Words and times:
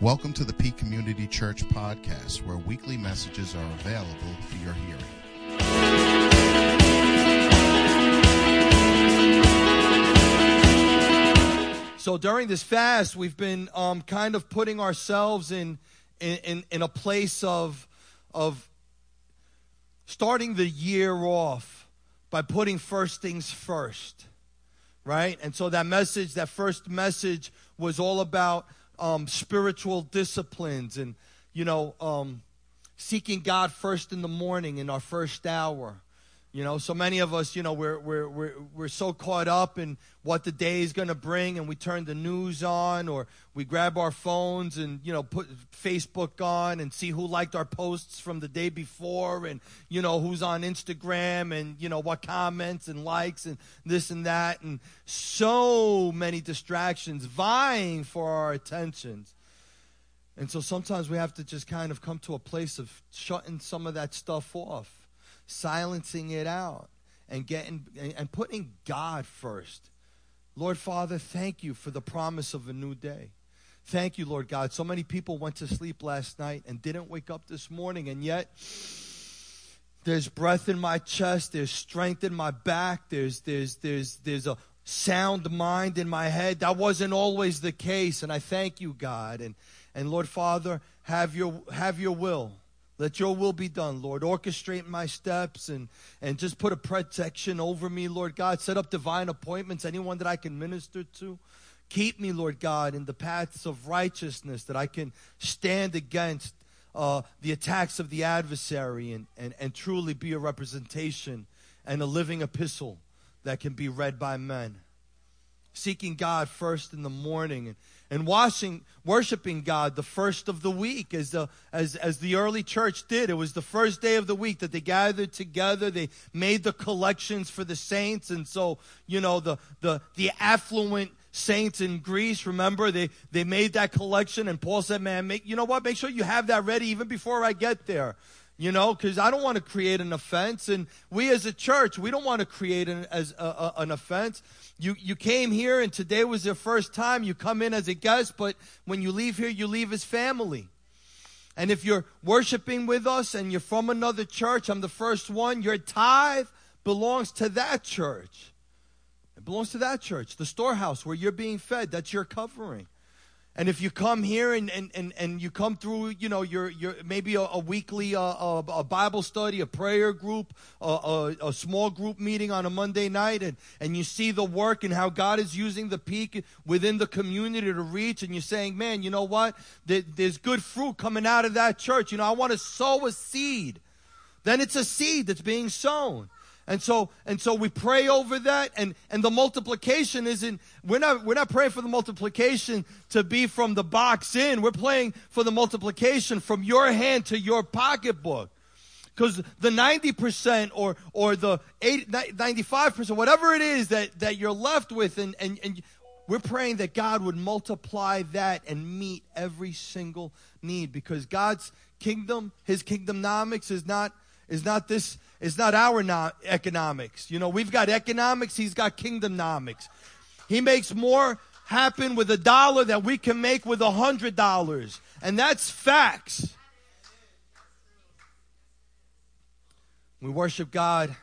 Welcome 0.00 0.32
to 0.32 0.44
the 0.44 0.54
Peak 0.54 0.78
Community 0.78 1.26
Church 1.26 1.62
podcast, 1.62 2.42
where 2.46 2.56
weekly 2.56 2.96
messages 2.96 3.54
are 3.54 3.72
available 3.74 4.34
for 4.48 4.56
your 4.64 4.72
hearing. 4.72 5.04
So 11.98 12.16
during 12.16 12.48
this 12.48 12.62
fast, 12.62 13.14
we've 13.14 13.36
been 13.36 13.68
um, 13.74 14.00
kind 14.00 14.34
of 14.34 14.48
putting 14.48 14.80
ourselves 14.80 15.52
in, 15.52 15.76
in, 16.18 16.64
in, 16.70 16.80
a 16.80 16.88
place 16.88 17.44
of, 17.44 17.86
of 18.32 18.70
starting 20.06 20.54
the 20.54 20.66
year 20.66 21.12
off 21.12 21.86
by 22.30 22.40
putting 22.40 22.78
first 22.78 23.20
things 23.20 23.50
first, 23.50 24.24
right? 25.04 25.38
And 25.42 25.54
so 25.54 25.68
that 25.68 25.84
message, 25.84 26.32
that 26.34 26.48
first 26.48 26.88
message, 26.88 27.52
was 27.76 28.00
all 28.00 28.22
about 28.22 28.64
um, 29.00 29.26
spiritual 29.26 30.02
disciplines 30.02 30.96
and, 30.98 31.14
you 31.52 31.64
know, 31.64 31.94
um, 32.00 32.42
seeking 32.96 33.40
God 33.40 33.72
first 33.72 34.12
in 34.12 34.22
the 34.22 34.28
morning 34.28 34.78
in 34.78 34.90
our 34.90 35.00
first 35.00 35.46
hour. 35.46 35.96
You 36.52 36.64
know, 36.64 36.78
so 36.78 36.94
many 36.94 37.20
of 37.20 37.32
us, 37.32 37.54
you 37.54 37.62
know, 37.62 37.72
we're, 37.72 38.00
we're, 38.00 38.28
we're, 38.28 38.54
we're 38.74 38.88
so 38.88 39.12
caught 39.12 39.46
up 39.46 39.78
in 39.78 39.96
what 40.24 40.42
the 40.42 40.50
day 40.50 40.82
is 40.82 40.92
going 40.92 41.06
to 41.06 41.14
bring, 41.14 41.58
and 41.58 41.68
we 41.68 41.76
turn 41.76 42.06
the 42.06 42.14
news 42.14 42.64
on, 42.64 43.08
or 43.08 43.28
we 43.54 43.64
grab 43.64 43.96
our 43.96 44.10
phones 44.10 44.76
and, 44.76 44.98
you 45.04 45.12
know, 45.12 45.22
put 45.22 45.46
Facebook 45.70 46.44
on 46.44 46.80
and 46.80 46.92
see 46.92 47.10
who 47.10 47.24
liked 47.24 47.54
our 47.54 47.64
posts 47.64 48.18
from 48.18 48.40
the 48.40 48.48
day 48.48 48.68
before, 48.68 49.46
and, 49.46 49.60
you 49.88 50.02
know, 50.02 50.18
who's 50.18 50.42
on 50.42 50.62
Instagram, 50.62 51.56
and, 51.56 51.76
you 51.78 51.88
know, 51.88 52.00
what 52.00 52.22
comments 52.22 52.88
and 52.88 53.04
likes, 53.04 53.46
and 53.46 53.56
this 53.86 54.10
and 54.10 54.26
that, 54.26 54.60
and 54.60 54.80
so 55.04 56.10
many 56.10 56.40
distractions 56.40 57.26
vying 57.26 58.02
for 58.02 58.28
our 58.28 58.52
attentions. 58.52 59.34
And 60.36 60.50
so 60.50 60.60
sometimes 60.60 61.08
we 61.08 61.16
have 61.16 61.32
to 61.34 61.44
just 61.44 61.68
kind 61.68 61.92
of 61.92 62.00
come 62.00 62.18
to 62.20 62.34
a 62.34 62.40
place 62.40 62.80
of 62.80 63.02
shutting 63.12 63.60
some 63.60 63.86
of 63.86 63.94
that 63.94 64.14
stuff 64.14 64.50
off 64.56 64.99
silencing 65.50 66.30
it 66.30 66.46
out 66.46 66.88
and 67.28 67.46
getting 67.46 67.86
and 68.16 68.30
putting 68.30 68.72
God 68.84 69.26
first. 69.26 69.90
Lord 70.56 70.78
Father, 70.78 71.18
thank 71.18 71.62
you 71.62 71.74
for 71.74 71.90
the 71.90 72.00
promise 72.00 72.54
of 72.54 72.68
a 72.68 72.72
new 72.72 72.94
day. 72.94 73.30
Thank 73.84 74.18
you, 74.18 74.26
Lord 74.26 74.48
God. 74.48 74.72
So 74.72 74.84
many 74.84 75.02
people 75.02 75.38
went 75.38 75.56
to 75.56 75.66
sleep 75.66 76.02
last 76.02 76.38
night 76.38 76.64
and 76.66 76.82
didn't 76.82 77.08
wake 77.08 77.30
up 77.30 77.46
this 77.46 77.70
morning, 77.70 78.08
and 78.08 78.22
yet 78.22 78.50
there's 80.04 80.28
breath 80.28 80.68
in 80.68 80.78
my 80.78 80.98
chest, 80.98 81.52
there's 81.52 81.70
strength 81.70 82.24
in 82.24 82.34
my 82.34 82.50
back, 82.50 83.08
there's 83.08 83.40
there's 83.40 83.76
there's 83.76 84.16
there's 84.16 84.46
a 84.46 84.56
sound 84.84 85.50
mind 85.50 85.98
in 85.98 86.08
my 86.08 86.28
head. 86.28 86.60
That 86.60 86.76
wasn't 86.76 87.12
always 87.12 87.60
the 87.60 87.72
case, 87.72 88.22
and 88.22 88.32
I 88.32 88.38
thank 88.38 88.80
you, 88.80 88.94
God. 88.94 89.40
And 89.40 89.54
and 89.94 90.10
Lord 90.10 90.28
Father, 90.28 90.80
have 91.04 91.34
your 91.34 91.62
have 91.72 91.98
your 91.98 92.14
will. 92.14 92.52
Let 93.00 93.18
your 93.18 93.34
will 93.34 93.54
be 93.54 93.70
done, 93.70 94.02
Lord. 94.02 94.20
Orchestrate 94.20 94.86
my 94.86 95.06
steps 95.06 95.70
and, 95.70 95.88
and 96.20 96.38
just 96.38 96.58
put 96.58 96.70
a 96.70 96.76
protection 96.76 97.58
over 97.58 97.88
me, 97.88 98.08
Lord 98.08 98.36
God. 98.36 98.60
Set 98.60 98.76
up 98.76 98.90
divine 98.90 99.30
appointments, 99.30 99.86
anyone 99.86 100.18
that 100.18 100.26
I 100.26 100.36
can 100.36 100.58
minister 100.58 101.04
to. 101.04 101.38
Keep 101.88 102.20
me, 102.20 102.30
Lord 102.32 102.60
God, 102.60 102.94
in 102.94 103.06
the 103.06 103.14
paths 103.14 103.64
of 103.64 103.88
righteousness 103.88 104.64
that 104.64 104.76
I 104.76 104.86
can 104.86 105.14
stand 105.38 105.94
against 105.94 106.52
uh, 106.94 107.22
the 107.40 107.52
attacks 107.52 108.00
of 108.00 108.10
the 108.10 108.22
adversary 108.22 109.14
and, 109.14 109.26
and, 109.38 109.54
and 109.58 109.72
truly 109.72 110.12
be 110.12 110.34
a 110.34 110.38
representation 110.38 111.46
and 111.86 112.02
a 112.02 112.06
living 112.06 112.42
epistle 112.42 112.98
that 113.44 113.60
can 113.60 113.72
be 113.72 113.88
read 113.88 114.18
by 114.18 114.36
men. 114.36 114.74
Seeking 115.72 116.16
God 116.16 116.50
first 116.50 116.92
in 116.92 117.02
the 117.02 117.08
morning 117.08 117.66
and 117.68 117.76
and 118.10 118.26
washing, 118.26 118.82
worshiping 119.04 119.62
God 119.62 119.96
the 119.96 120.02
first 120.02 120.48
of 120.48 120.62
the 120.62 120.70
week 120.70 121.14
as 121.14 121.30
the, 121.30 121.48
as, 121.72 121.96
as 121.96 122.18
the 122.18 122.34
early 122.34 122.62
church 122.62 123.06
did. 123.08 123.30
It 123.30 123.34
was 123.34 123.52
the 123.52 123.62
first 123.62 124.00
day 124.02 124.16
of 124.16 124.26
the 124.26 124.34
week 124.34 124.58
that 124.58 124.72
they 124.72 124.80
gathered 124.80 125.32
together. 125.32 125.90
They 125.90 126.08
made 126.32 126.64
the 126.64 126.72
collections 126.72 127.50
for 127.50 127.64
the 127.64 127.76
saints. 127.76 128.30
And 128.30 128.46
so, 128.46 128.78
you 129.06 129.20
know, 129.20 129.40
the, 129.40 129.56
the, 129.80 130.00
the 130.16 130.30
affluent 130.40 131.12
saints 131.32 131.80
in 131.80 131.98
Greece, 131.98 132.44
remember, 132.44 132.90
they, 132.90 133.10
they 133.30 133.44
made 133.44 133.74
that 133.74 133.92
collection 133.92 134.48
and 134.48 134.60
Paul 134.60 134.82
said, 134.82 135.00
man, 135.00 135.28
make, 135.28 135.46
you 135.46 135.54
know 135.54 135.64
what? 135.64 135.84
Make 135.84 135.96
sure 135.96 136.10
you 136.10 136.24
have 136.24 136.48
that 136.48 136.64
ready 136.64 136.88
even 136.88 137.06
before 137.06 137.44
I 137.44 137.52
get 137.52 137.86
there 137.86 138.16
you 138.60 138.70
know, 138.70 138.94
because 138.94 139.18
I 139.18 139.30
don't 139.30 139.42
want 139.42 139.56
to 139.56 139.62
create 139.62 140.02
an 140.02 140.12
offense. 140.12 140.68
And 140.68 140.86
we 141.10 141.30
as 141.32 141.46
a 141.46 141.52
church, 141.52 141.98
we 141.98 142.10
don't 142.10 142.26
want 142.26 142.40
to 142.40 142.46
create 142.46 142.90
an, 142.90 143.06
as 143.10 143.34
a, 143.38 143.42
a, 143.42 143.72
an 143.78 143.90
offense. 143.90 144.42
You, 144.78 144.96
you 144.98 145.16
came 145.16 145.50
here 145.50 145.80
and 145.80 145.90
today 145.90 146.24
was 146.24 146.44
your 146.44 146.54
first 146.54 146.92
time. 146.92 147.22
You 147.22 147.32
come 147.32 147.62
in 147.62 147.72
as 147.72 147.88
a 147.88 147.94
guest, 147.94 148.34
but 148.36 148.56
when 148.84 149.00
you 149.00 149.12
leave 149.12 149.38
here, 149.38 149.48
you 149.48 149.66
leave 149.66 149.94
as 149.94 150.04
family. 150.04 150.68
And 151.56 151.70
if 151.70 151.86
you're 151.86 152.04
worshiping 152.22 152.84
with 152.84 153.06
us 153.06 153.34
and 153.34 153.50
you're 153.50 153.62
from 153.62 153.88
another 153.88 154.26
church, 154.26 154.68
I'm 154.68 154.82
the 154.82 154.90
first 154.90 155.30
one, 155.30 155.62
your 155.62 155.78
tithe 155.78 156.48
belongs 156.84 157.32
to 157.32 157.48
that 157.48 157.82
church. 157.82 158.52
It 159.38 159.46
belongs 159.46 159.70
to 159.70 159.78
that 159.78 160.02
church, 160.02 160.36
the 160.36 160.44
storehouse 160.44 161.06
where 161.06 161.16
you're 161.16 161.32
being 161.32 161.56
fed. 161.56 161.90
That's 161.90 162.12
your 162.12 162.26
covering. 162.26 162.88
And 163.60 163.68
if 163.68 163.82
you 163.82 163.90
come 163.90 164.22
here 164.22 164.54
and, 164.54 164.70
and, 164.70 164.90
and, 164.94 165.12
and 165.18 165.42
you 165.42 165.50
come 165.50 165.76
through, 165.76 166.14
you 166.18 166.30
know, 166.30 166.40
your, 166.40 166.70
your, 166.70 166.96
maybe 167.04 167.34
a, 167.34 167.42
a 167.42 167.58
weekly 167.58 168.16
uh, 168.16 168.22
a, 168.22 168.64
a, 168.68 168.82
Bible 168.82 169.20
study, 169.20 169.60
a 169.60 169.66
prayer 169.66 170.14
group, 170.14 170.54
a, 170.80 170.86
a, 170.86 171.36
a, 171.48 171.52
small 171.52 171.90
group 171.90 172.18
meeting 172.18 172.50
on 172.50 172.64
a 172.64 172.70
Monday 172.70 173.10
night, 173.10 173.42
and, 173.42 173.58
and 173.78 173.98
you 173.98 174.02
see 174.02 174.30
the 174.30 174.42
work 174.42 174.82
and 174.82 174.94
how 174.94 175.10
God 175.10 175.38
is 175.38 175.54
using 175.54 175.90
the 175.90 175.98
peak 175.98 176.42
within 176.64 176.96
the 176.96 177.06
community 177.06 177.70
to 177.70 177.82
reach, 177.82 178.22
and 178.22 178.34
you're 178.34 178.40
saying, 178.40 178.78
man, 178.78 179.02
you 179.02 179.10
know 179.10 179.24
what? 179.24 179.54
There, 179.84 180.00
there's 180.16 180.38
good 180.38 180.64
fruit 180.64 180.96
coming 180.96 181.26
out 181.26 181.44
of 181.44 181.52
that 181.52 181.76
church. 181.76 182.12
You 182.12 182.16
know, 182.16 182.24
I 182.24 182.30
want 182.30 182.52
to 182.52 182.58
sow 182.58 183.04
a 183.04 183.12
seed. 183.12 183.78
Then 184.42 184.62
it's 184.62 184.74
a 184.74 184.86
seed 184.86 185.26
that's 185.26 185.42
being 185.42 185.68
sown. 185.68 186.30
And 186.70 186.80
so, 186.80 187.10
and 187.26 187.40
so 187.40 187.52
we 187.52 187.68
pray 187.68 188.08
over 188.08 188.38
that 188.38 188.70
and, 188.76 188.94
and 189.10 189.24
the 189.24 189.30
multiplication 189.30 190.28
isn't, 190.28 190.60
we're 190.86 191.00
not, 191.00 191.24
we're 191.24 191.34
not 191.34 191.50
praying 191.50 191.72
for 191.72 191.82
the 191.82 191.88
multiplication 191.88 192.84
to 193.08 193.24
be 193.24 193.48
from 193.48 193.74
the 193.74 193.82
box 193.82 194.36
in. 194.36 194.62
We're 194.62 194.70
praying 194.70 195.14
for 195.30 195.42
the 195.42 195.50
multiplication 195.50 196.38
from 196.38 196.62
your 196.62 196.92
hand 196.92 197.26
to 197.26 197.38
your 197.38 197.64
pocketbook. 197.64 198.50
Because 199.16 199.42
the 199.58 199.70
90% 199.70 200.70
or, 200.72 200.96
or 201.12 201.34
the 201.34 201.58
80, 201.82 202.04
95%, 202.04 203.16
whatever 203.16 203.52
it 203.52 203.62
is 203.62 203.88
that, 203.88 204.16
that 204.20 204.36
you're 204.36 204.52
left 204.52 204.92
with 204.92 205.18
and, 205.18 205.34
and, 205.40 205.58
and 205.64 205.82
we're 206.28 206.38
praying 206.38 206.76
that 206.76 206.94
God 206.94 207.24
would 207.24 207.36
multiply 207.36 208.22
that 208.30 208.62
and 208.68 209.00
meet 209.00 209.24
every 209.34 209.72
single 209.72 210.32
need 210.62 210.92
because 210.92 211.26
God's 211.26 211.72
kingdom, 211.98 212.52
His 212.62 212.84
kingdomnomics 212.84 213.72
is 213.72 213.84
not, 213.84 214.12
is 214.48 214.64
not 214.64 214.86
this, 214.86 215.18
is 215.40 215.56
not 215.56 215.74
our 215.74 216.02
no- 216.02 216.30
economics. 216.44 217.30
You 217.30 217.38
know, 217.38 217.48
we've 217.48 217.70
got 217.70 217.88
economics, 217.88 218.56
he's 218.56 218.74
got 218.74 218.96
kingdomnomics. 218.96 219.88
He 220.48 220.60
makes 220.60 220.94
more 220.94 221.38
happen 221.66 222.16
with 222.16 222.30
a 222.30 222.36
dollar 222.36 222.84
than 222.84 223.02
we 223.02 223.16
can 223.16 223.40
make 223.40 223.64
with 223.64 223.80
a 223.80 223.90
hundred 223.90 224.34
dollars. 224.34 225.00
And 225.22 225.38
that's 225.38 225.70
facts. 225.70 226.54
We 230.20 230.28
worship 230.28 230.70
God 230.70 231.14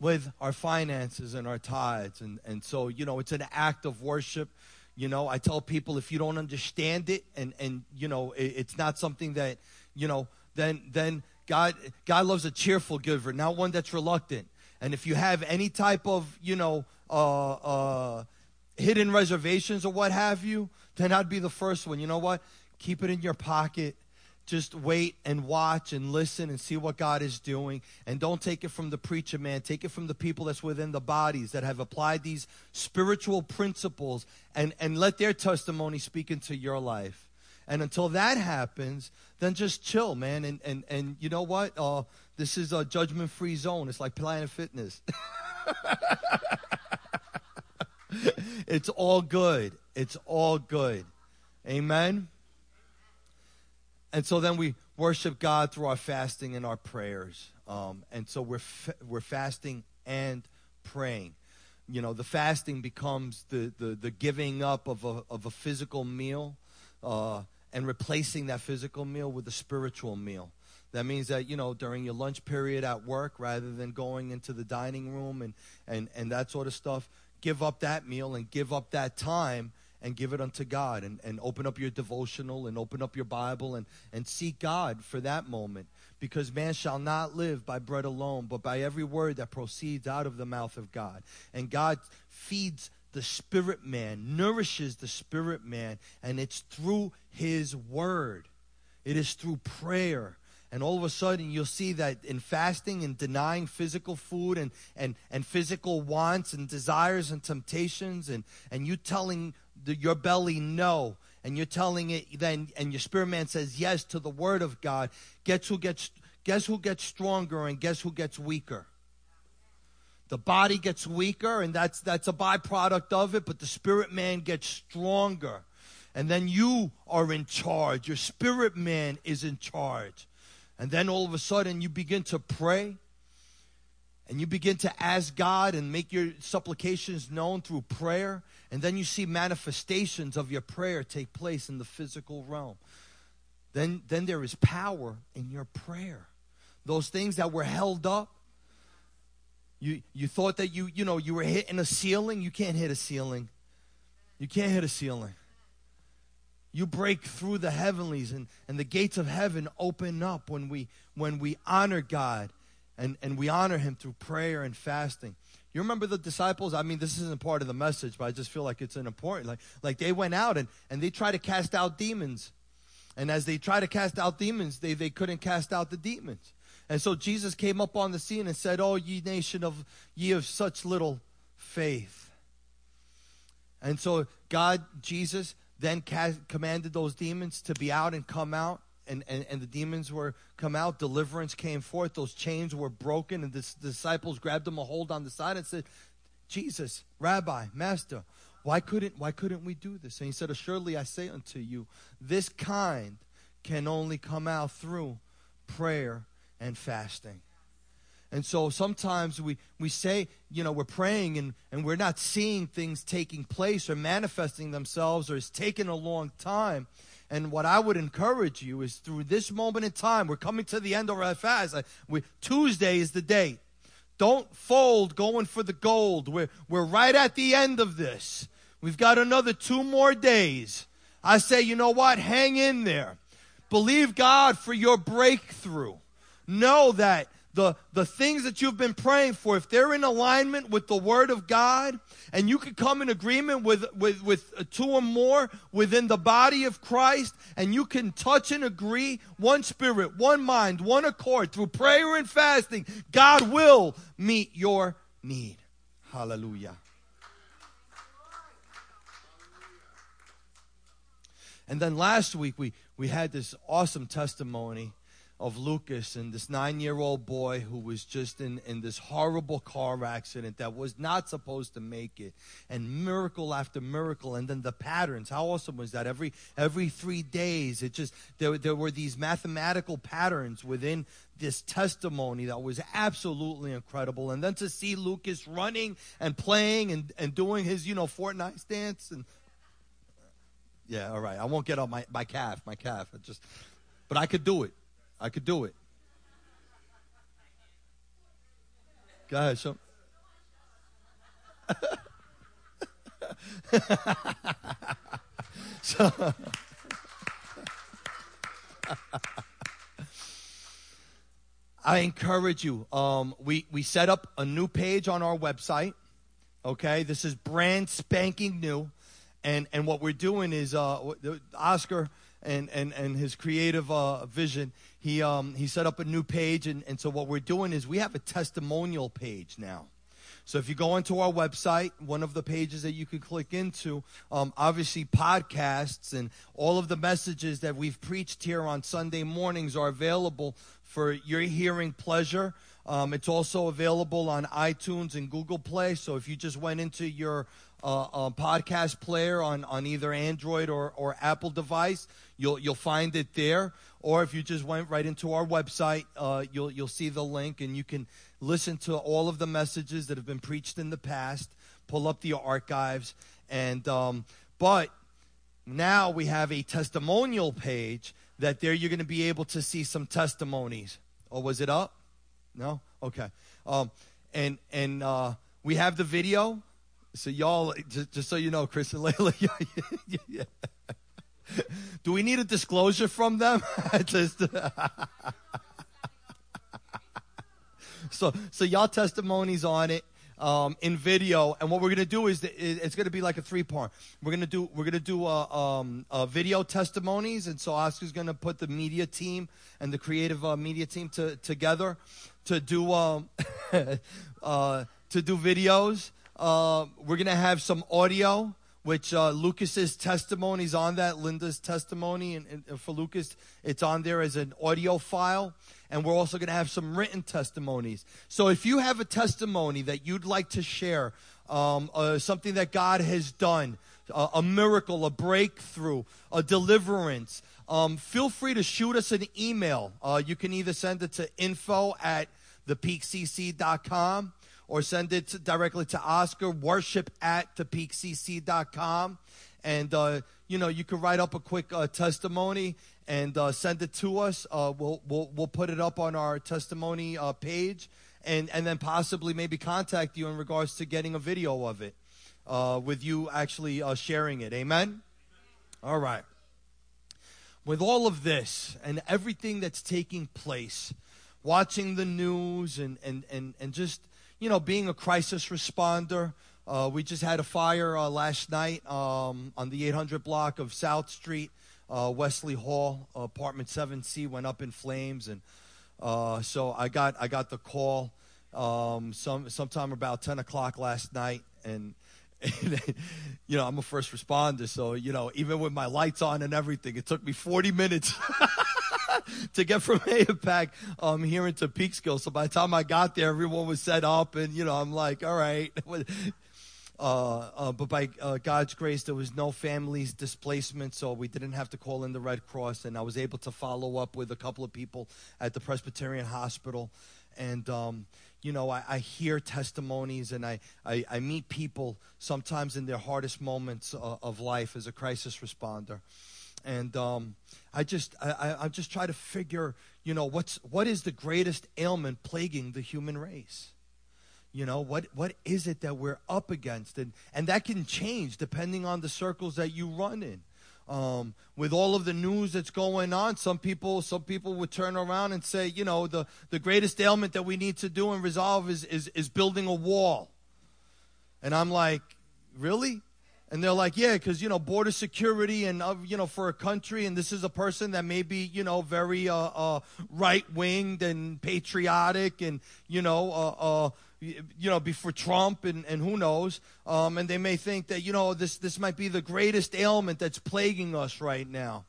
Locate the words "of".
3.84-4.00, 16.06-16.38, 64.88-65.04, 65.30-65.44, 76.66-76.74, 90.26-90.36, 90.76-90.90, 100.98-101.04, 114.60-114.80, 123.12-123.34, 131.24-131.34, 140.36-140.52, 159.18-159.26, 167.62-167.68, 179.62-179.84, 180.32-180.44, 221.10-221.20, 227.80-227.96, 241.30-241.46, 246.64-246.80, 265.40-265.56, 332.22-332.32, 336.78-336.88, 359.28-359.38, 451.64-451.80, 458.06-458.22, 470.58-470.72, 504.64-504.72, 514.22-514.40, 531.94-532.06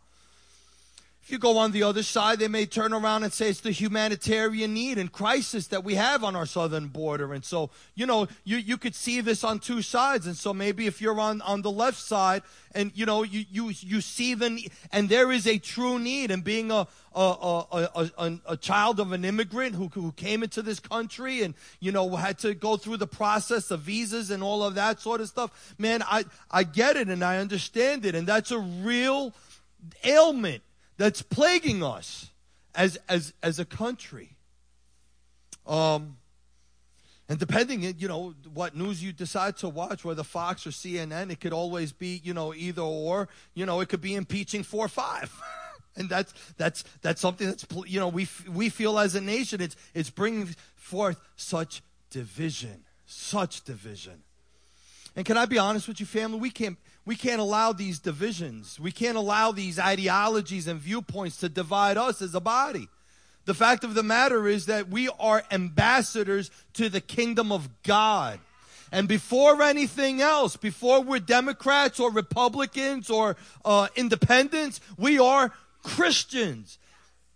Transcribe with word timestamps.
You 1.30 1.38
go 1.38 1.60
on 1.60 1.72
the 1.72 1.84
other 1.84 2.02
side, 2.02 2.40
they 2.40 2.48
may 2.48 2.66
turn 2.66 2.92
around 2.92 3.24
and 3.24 3.32
say 3.32 3.50
it's 3.50 3.62
the 3.62 3.72
humanitarian 3.72 4.74
need 4.74 4.98
and 4.98 5.12
crisis 5.12 5.68
that 5.68 5.84
we 5.84 5.94
have 5.94 6.24
on 6.24 6.36
our 6.36 6.48
southern 6.48 6.88
border. 6.88 7.34
And 7.34 7.46
so, 7.46 7.70
you 7.94 8.08
know, 8.08 8.28
you, 8.44 8.58
you 8.58 8.78
could 8.78 8.96
see 8.96 9.22
this 9.22 9.44
on 9.44 9.60
two 9.60 9.84
sides. 9.84 10.26
And 10.26 10.36
so 10.36 10.54
maybe 10.54 10.88
if 10.88 11.02
you're 11.02 11.20
on, 11.20 11.42
on 11.42 11.62
the 11.62 11.70
left 11.70 12.00
side 12.00 12.42
and, 12.74 12.92
you 12.96 13.06
know, 13.06 13.22
you, 13.22 13.46
you, 13.52 13.72
you 13.80 14.02
see 14.02 14.34
the 14.34 14.70
and 14.92 15.08
there 15.08 15.32
is 15.32 15.46
a 15.46 15.60
true 15.60 16.00
need. 16.00 16.32
And 16.32 16.44
being 16.44 16.72
a, 16.72 16.88
a, 17.14 17.64
a, 17.72 18.12
a, 18.18 18.40
a 18.48 18.58
child 18.58 19.00
of 19.00 19.12
an 19.12 19.24
immigrant 19.24 19.76
who, 19.76 19.90
who 19.90 20.12
came 20.14 20.42
into 20.42 20.64
this 20.64 20.80
country 20.80 21.44
and, 21.44 21.54
you 21.80 21.92
know, 21.92 22.16
had 22.16 22.40
to 22.40 22.56
go 22.56 22.76
through 22.76 22.98
the 22.98 23.08
process 23.08 23.70
of 23.70 23.82
visas 23.82 24.32
and 24.32 24.42
all 24.42 24.64
of 24.64 24.76
that 24.76 25.00
sort 25.00 25.22
of 25.22 25.28
stuff, 25.28 25.76
man, 25.78 26.02
I, 26.08 26.26
I 26.50 26.64
get 26.64 26.96
it 26.98 27.08
and 27.08 27.24
I 27.24 27.38
understand 27.38 28.06
it. 28.06 28.16
And 28.16 28.26
that's 28.26 28.50
a 28.50 28.60
real 28.60 29.34
ailment 30.04 30.64
that's 31.00 31.22
plaguing 31.22 31.82
us 31.82 32.30
as, 32.76 33.00
as, 33.08 33.34
as 33.42 33.58
a 33.58 33.66
country. 33.66 34.36
Um, 35.66 36.18
and 37.30 37.40
depending, 37.40 37.84
you 37.98 38.08
know, 38.08 38.36
what 38.54 38.76
news 38.76 39.02
you 39.02 39.14
decide 39.14 39.56
to 39.58 39.70
watch, 39.70 40.04
whether 40.04 40.24
Fox 40.24 40.68
or 40.68 40.72
CNN, 40.72 41.32
it 41.32 41.40
could 41.40 41.54
always 41.54 41.94
be, 41.94 42.20
you 42.24 42.34
know, 42.34 42.54
either 42.54 42.82
or. 42.82 43.30
You 43.54 43.66
know, 43.66 43.80
it 43.80 43.88
could 43.88 44.02
be 44.02 44.16
impeaching 44.16 44.64
four 44.64 44.86
or 44.86 44.90
five, 44.90 45.32
and 45.96 46.10
that's 46.10 46.34
that's 46.58 46.84
that's 47.02 47.22
something 47.22 47.48
that's 47.48 47.66
you 47.86 48.00
know 48.00 48.08
we 48.08 48.28
we 48.52 48.70
feel 48.70 48.98
as 48.98 49.14
a 49.14 49.22
nation 49.22 49.62
it's 49.62 49.76
it's 49.94 50.10
bringing 50.10 50.56
forth 50.76 51.22
such 51.36 51.84
division, 52.10 52.84
such 53.06 53.64
division. 53.64 54.24
And 55.16 55.24
can 55.24 55.38
I 55.38 55.46
be 55.46 55.60
honest 55.60 55.88
with 55.88 56.00
you, 56.00 56.08
family? 56.08 56.40
We 56.40 56.50
can't 56.50 56.78
we 57.10 57.16
can't 57.16 57.42
allow 57.42 57.74
these 57.74 57.98
divisions. 57.98 58.80
We 58.80 58.92
can't 58.92 59.18
allow 59.18 59.52
these 59.52 59.80
ideologies 59.80 60.68
and 60.68 60.80
viewpoints 60.80 61.38
to 61.38 61.50
divide 61.50 61.98
us 61.98 62.22
as 62.22 62.36
a 62.36 62.40
body. 62.40 62.88
The 63.46 63.56
fact 63.56 63.84
of 63.84 63.96
the 63.96 64.04
matter 64.04 64.48
is 64.48 64.68
that 64.68 64.90
we 64.90 65.10
are 65.20 65.44
ambassadors 65.50 66.52
to 66.74 66.88
the 66.88 67.02
kingdom 67.02 67.52
of 67.52 67.68
God. 67.82 68.40
And 68.92 69.08
before 69.08 69.60
anything 69.64 70.22
else, 70.22 70.56
before 70.56 71.02
we're 71.02 71.18
Democrats 71.18 72.00
or 72.00 72.12
Republicans 72.12 73.10
or 73.10 73.38
uh, 73.66 73.88
independents, 73.96 74.80
we 74.96 75.18
are 75.18 75.52
Christians. 75.82 76.78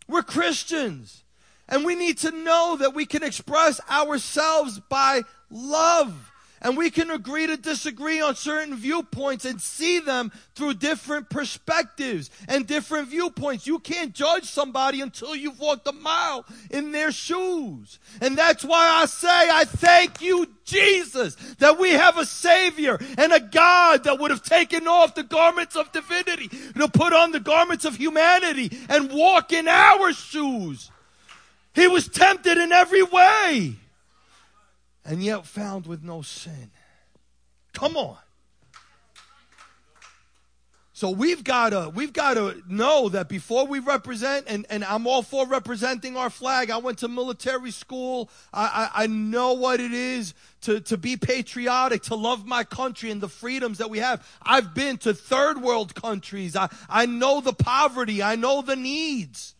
We're 0.08 0.22
Christians. 0.22 1.24
And 1.68 1.84
we 1.84 1.96
need 1.96 2.20
to 2.20 2.30
know 2.30 2.78
that 2.80 2.94
we 2.94 3.08
can 3.08 3.24
express 3.24 3.82
ourselves 3.90 4.80
by 4.88 5.24
love 5.50 6.30
And 6.64 6.78
we 6.78 6.90
can 6.90 7.12
agree 7.12 7.46
to 7.46 7.58
disagree 7.58 8.22
on 8.22 8.36
certain 8.36 8.76
viewpoints 8.76 9.44
and 9.44 9.60
see 9.60 10.00
them 10.00 10.32
through 10.56 10.76
different 10.76 11.30
perspectives 11.30 12.30
and 12.48 12.66
different 12.66 13.10
viewpoints. 13.10 13.68
You 13.68 13.80
can't 13.80 14.14
judge 14.14 14.46
somebody 14.46 15.02
until 15.02 15.36
you've 15.36 15.60
walked 15.60 15.88
a 15.88 15.92
mile 15.92 16.46
in 16.72 16.94
their 16.94 17.12
shoes. 17.12 18.00
And 18.22 18.38
that's 18.38 18.64
why 18.64 18.88
I 18.88 19.06
say, 19.08 19.28
I 19.28 19.66
thank 19.66 20.22
you, 20.22 20.48
Jesus, 20.64 21.36
that 21.60 21.78
we 21.78 21.92
have 21.92 22.18
a 22.18 22.26
Savior 22.26 22.98
and 23.18 23.34
a 23.34 23.42
God 23.42 24.06
that 24.06 24.20
would 24.20 24.32
have 24.32 24.44
taken 24.44 24.88
off 24.88 25.16
the 25.16 25.24
garments 25.24 25.76
of 25.76 25.92
divinity 25.92 26.48
to 26.48 26.88
put 26.88 27.12
on 27.12 27.34
the 27.34 27.42
garments 27.42 27.84
of 27.84 27.98
humanity 27.98 28.72
and 28.88 29.12
walk 29.12 29.52
in 29.52 29.68
our 29.68 30.14
shoes. 30.14 30.90
He 31.76 31.88
was 31.88 32.08
tempted 32.08 32.58
in 32.58 32.72
every 32.72 33.04
way 33.04 33.76
and 35.06 35.24
yet 35.24 35.46
found 35.46 35.86
with 35.88 36.04
no 36.04 36.22
sin. 36.22 36.72
Come 37.74 37.98
on. 37.98 38.18
So 40.96 41.10
we've 41.10 41.44
got 41.44 41.72
to 41.72 41.92
we've 41.94 42.14
got 42.14 42.36
to 42.36 42.62
know 42.70 43.10
that 43.10 43.28
before 43.28 43.66
we 43.66 43.80
represent, 43.80 44.46
and, 44.48 44.68
and 44.70 44.84
I'm 44.84 45.08
all 45.08 45.24
for 45.24 45.48
representing 45.48 46.16
our 46.16 46.30
flag. 46.30 46.70
I 46.70 46.78
went 46.78 47.00
to 47.00 47.08
military 47.08 47.72
school. 47.72 48.30
I, 48.54 48.92
I, 48.94 49.04
I 49.04 49.08
know 49.08 49.54
what 49.54 49.80
it 49.80 49.92
is 49.92 50.36
to, 50.62 50.80
to 50.82 50.96
be 50.96 51.18
patriotic, 51.18 52.04
to 52.04 52.16
love 52.16 52.46
my 52.46 52.64
country 52.64 53.10
and 53.10 53.20
the 53.20 53.28
freedoms 53.28 53.80
that 53.80 53.90
we 53.90 53.98
have. 54.00 54.26
I've 54.44 54.76
been 54.76 54.98
to 55.00 55.16
third 55.16 55.64
world 55.64 55.96
countries. 55.96 56.56
I, 56.56 56.70
I 56.88 57.08
know 57.08 57.42
the 57.42 57.54
poverty. 57.54 58.22
I 58.22 58.36
know 58.36 58.62
the 58.62 58.76
needs 58.76 59.56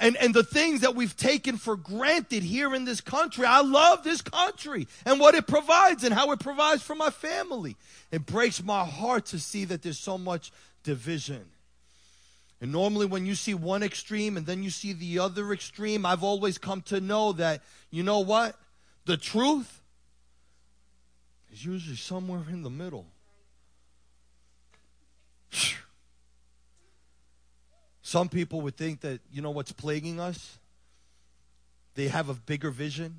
and, 0.00 0.16
and 0.16 0.34
the 0.34 0.42
things 0.42 0.80
that 0.80 0.96
we've 0.96 1.16
taken 1.16 1.58
for 1.58 1.76
granted 1.76 2.42
here 2.42 2.74
in 2.74 2.86
this 2.86 3.02
country. 3.02 3.44
I 3.44 3.60
love 3.60 4.02
this 4.02 4.22
country 4.22 4.88
and 5.04 5.20
what 5.20 5.34
it 5.34 5.46
provides 5.46 6.02
and 6.02 6.14
how 6.14 6.32
it 6.32 6.40
provides 6.40 6.82
for 6.82 6.94
my 6.94 7.10
family. 7.10 7.76
It 8.10 8.24
breaks 8.24 8.62
my 8.62 8.84
heart 8.84 9.26
to 9.26 9.38
see 9.38 9.66
that 9.66 9.82
there's 9.82 9.98
so 9.98 10.16
much 10.16 10.52
division. 10.82 11.44
And 12.62 12.72
normally, 12.72 13.06
when 13.06 13.26
you 13.26 13.34
see 13.34 13.54
one 13.54 13.82
extreme 13.82 14.36
and 14.36 14.46
then 14.46 14.62
you 14.62 14.70
see 14.70 14.92
the 14.92 15.18
other 15.18 15.52
extreme, 15.52 16.04
I've 16.04 16.24
always 16.24 16.58
come 16.58 16.82
to 16.82 17.00
know 17.00 17.32
that, 17.32 17.62
you 17.90 18.02
know 18.02 18.20
what? 18.20 18.56
The 19.06 19.16
truth 19.16 19.80
is 21.52 21.64
usually 21.64 21.96
somewhere 21.96 22.42
in 22.50 22.62
the 22.62 22.70
middle. 22.70 23.06
Some 28.10 28.28
people 28.28 28.60
would 28.62 28.76
think 28.76 29.02
that, 29.02 29.20
you 29.32 29.40
know, 29.40 29.52
what's 29.52 29.70
plaguing 29.70 30.18
us? 30.18 30.58
They 31.94 32.08
have 32.08 32.28
a 32.28 32.34
bigger 32.34 32.72
vision. 32.72 33.18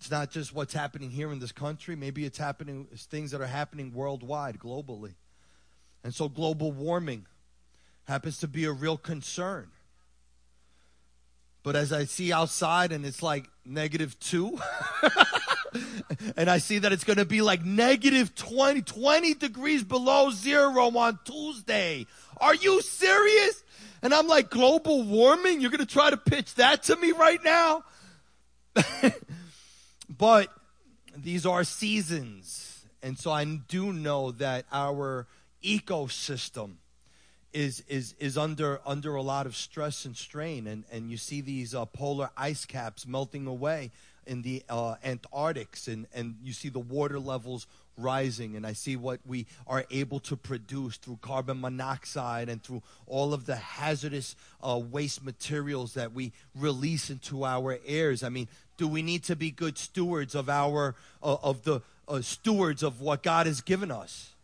It's 0.00 0.10
not 0.10 0.30
just 0.30 0.54
what's 0.54 0.72
happening 0.72 1.10
here 1.10 1.30
in 1.30 1.38
this 1.38 1.52
country. 1.52 1.94
Maybe 1.94 2.24
it's 2.24 2.38
happening, 2.38 2.88
it's 2.90 3.04
things 3.04 3.30
that 3.32 3.42
are 3.42 3.46
happening 3.46 3.92
worldwide, 3.92 4.58
globally. 4.58 5.12
And 6.02 6.14
so 6.14 6.30
global 6.30 6.72
warming 6.72 7.26
happens 8.04 8.38
to 8.38 8.48
be 8.48 8.64
a 8.64 8.72
real 8.72 8.96
concern. 8.96 9.68
But 11.62 11.76
as 11.76 11.92
I 11.92 12.06
see 12.06 12.32
outside 12.32 12.90
and 12.90 13.04
it's 13.04 13.22
like 13.22 13.50
negative 13.66 14.18
two, 14.18 14.58
and 16.38 16.48
I 16.48 16.56
see 16.56 16.78
that 16.78 16.90
it's 16.90 17.04
going 17.04 17.18
to 17.18 17.26
be 17.26 17.42
like 17.42 17.62
negative 17.66 18.34
20, 18.34 18.80
20 18.80 19.34
degrees 19.34 19.84
below 19.84 20.30
zero 20.30 20.96
on 20.96 21.18
Tuesday 21.26 22.06
are 22.42 22.54
you 22.54 22.82
serious? 22.82 23.62
And 24.02 24.12
I'm 24.12 24.26
like, 24.26 24.50
global 24.50 25.04
warming? 25.04 25.60
You're 25.60 25.70
going 25.70 25.86
to 25.86 25.86
try 25.86 26.10
to 26.10 26.16
pitch 26.16 26.56
that 26.56 26.82
to 26.84 26.96
me 26.96 27.12
right 27.12 27.42
now? 27.42 27.84
but 30.10 30.48
these 31.16 31.46
are 31.46 31.62
seasons. 31.62 32.84
And 33.02 33.16
so 33.18 33.30
I 33.30 33.44
do 33.44 33.92
know 33.92 34.32
that 34.32 34.64
our 34.72 35.26
ecosystem 35.62 36.74
is 37.52 37.84
is 37.86 38.14
is 38.18 38.38
under 38.38 38.80
under 38.86 39.14
a 39.14 39.22
lot 39.22 39.46
of 39.46 39.54
stress 39.54 40.06
and 40.06 40.16
strain 40.16 40.66
and 40.66 40.84
and 40.90 41.10
you 41.10 41.18
see 41.18 41.42
these 41.42 41.74
uh, 41.74 41.84
polar 41.84 42.30
ice 42.34 42.64
caps 42.64 43.06
melting 43.06 43.46
away 43.46 43.90
in 44.26 44.40
the 44.40 44.62
uh, 44.70 44.94
Antarctics 45.04 45.86
and 45.86 46.06
and 46.14 46.36
you 46.42 46.54
see 46.54 46.70
the 46.70 46.78
water 46.78 47.20
levels 47.20 47.66
rising 47.96 48.56
and 48.56 48.66
I 48.66 48.72
see 48.72 48.96
what 48.96 49.20
we 49.26 49.46
are 49.66 49.84
able 49.90 50.20
to 50.20 50.36
produce 50.36 50.96
through 50.96 51.18
carbon 51.20 51.60
monoxide 51.60 52.48
and 52.48 52.62
through 52.62 52.82
all 53.06 53.34
of 53.34 53.46
the 53.46 53.56
hazardous 53.56 54.34
uh, 54.62 54.78
waste 54.78 55.24
materials 55.24 55.94
that 55.94 56.12
we 56.12 56.32
release 56.54 57.10
into 57.10 57.44
our 57.44 57.78
airs. 57.86 58.22
I 58.22 58.28
mean, 58.28 58.48
do 58.76 58.88
we 58.88 59.02
need 59.02 59.24
to 59.24 59.36
be 59.36 59.50
good 59.50 59.78
stewards 59.78 60.34
of 60.34 60.48
our 60.48 60.94
uh, 61.22 61.36
of 61.42 61.62
the 61.62 61.82
uh, 62.08 62.20
stewards 62.20 62.82
of 62.82 63.00
what 63.00 63.22
God 63.22 63.46
has 63.46 63.60
given 63.60 63.90
us? 63.90 64.34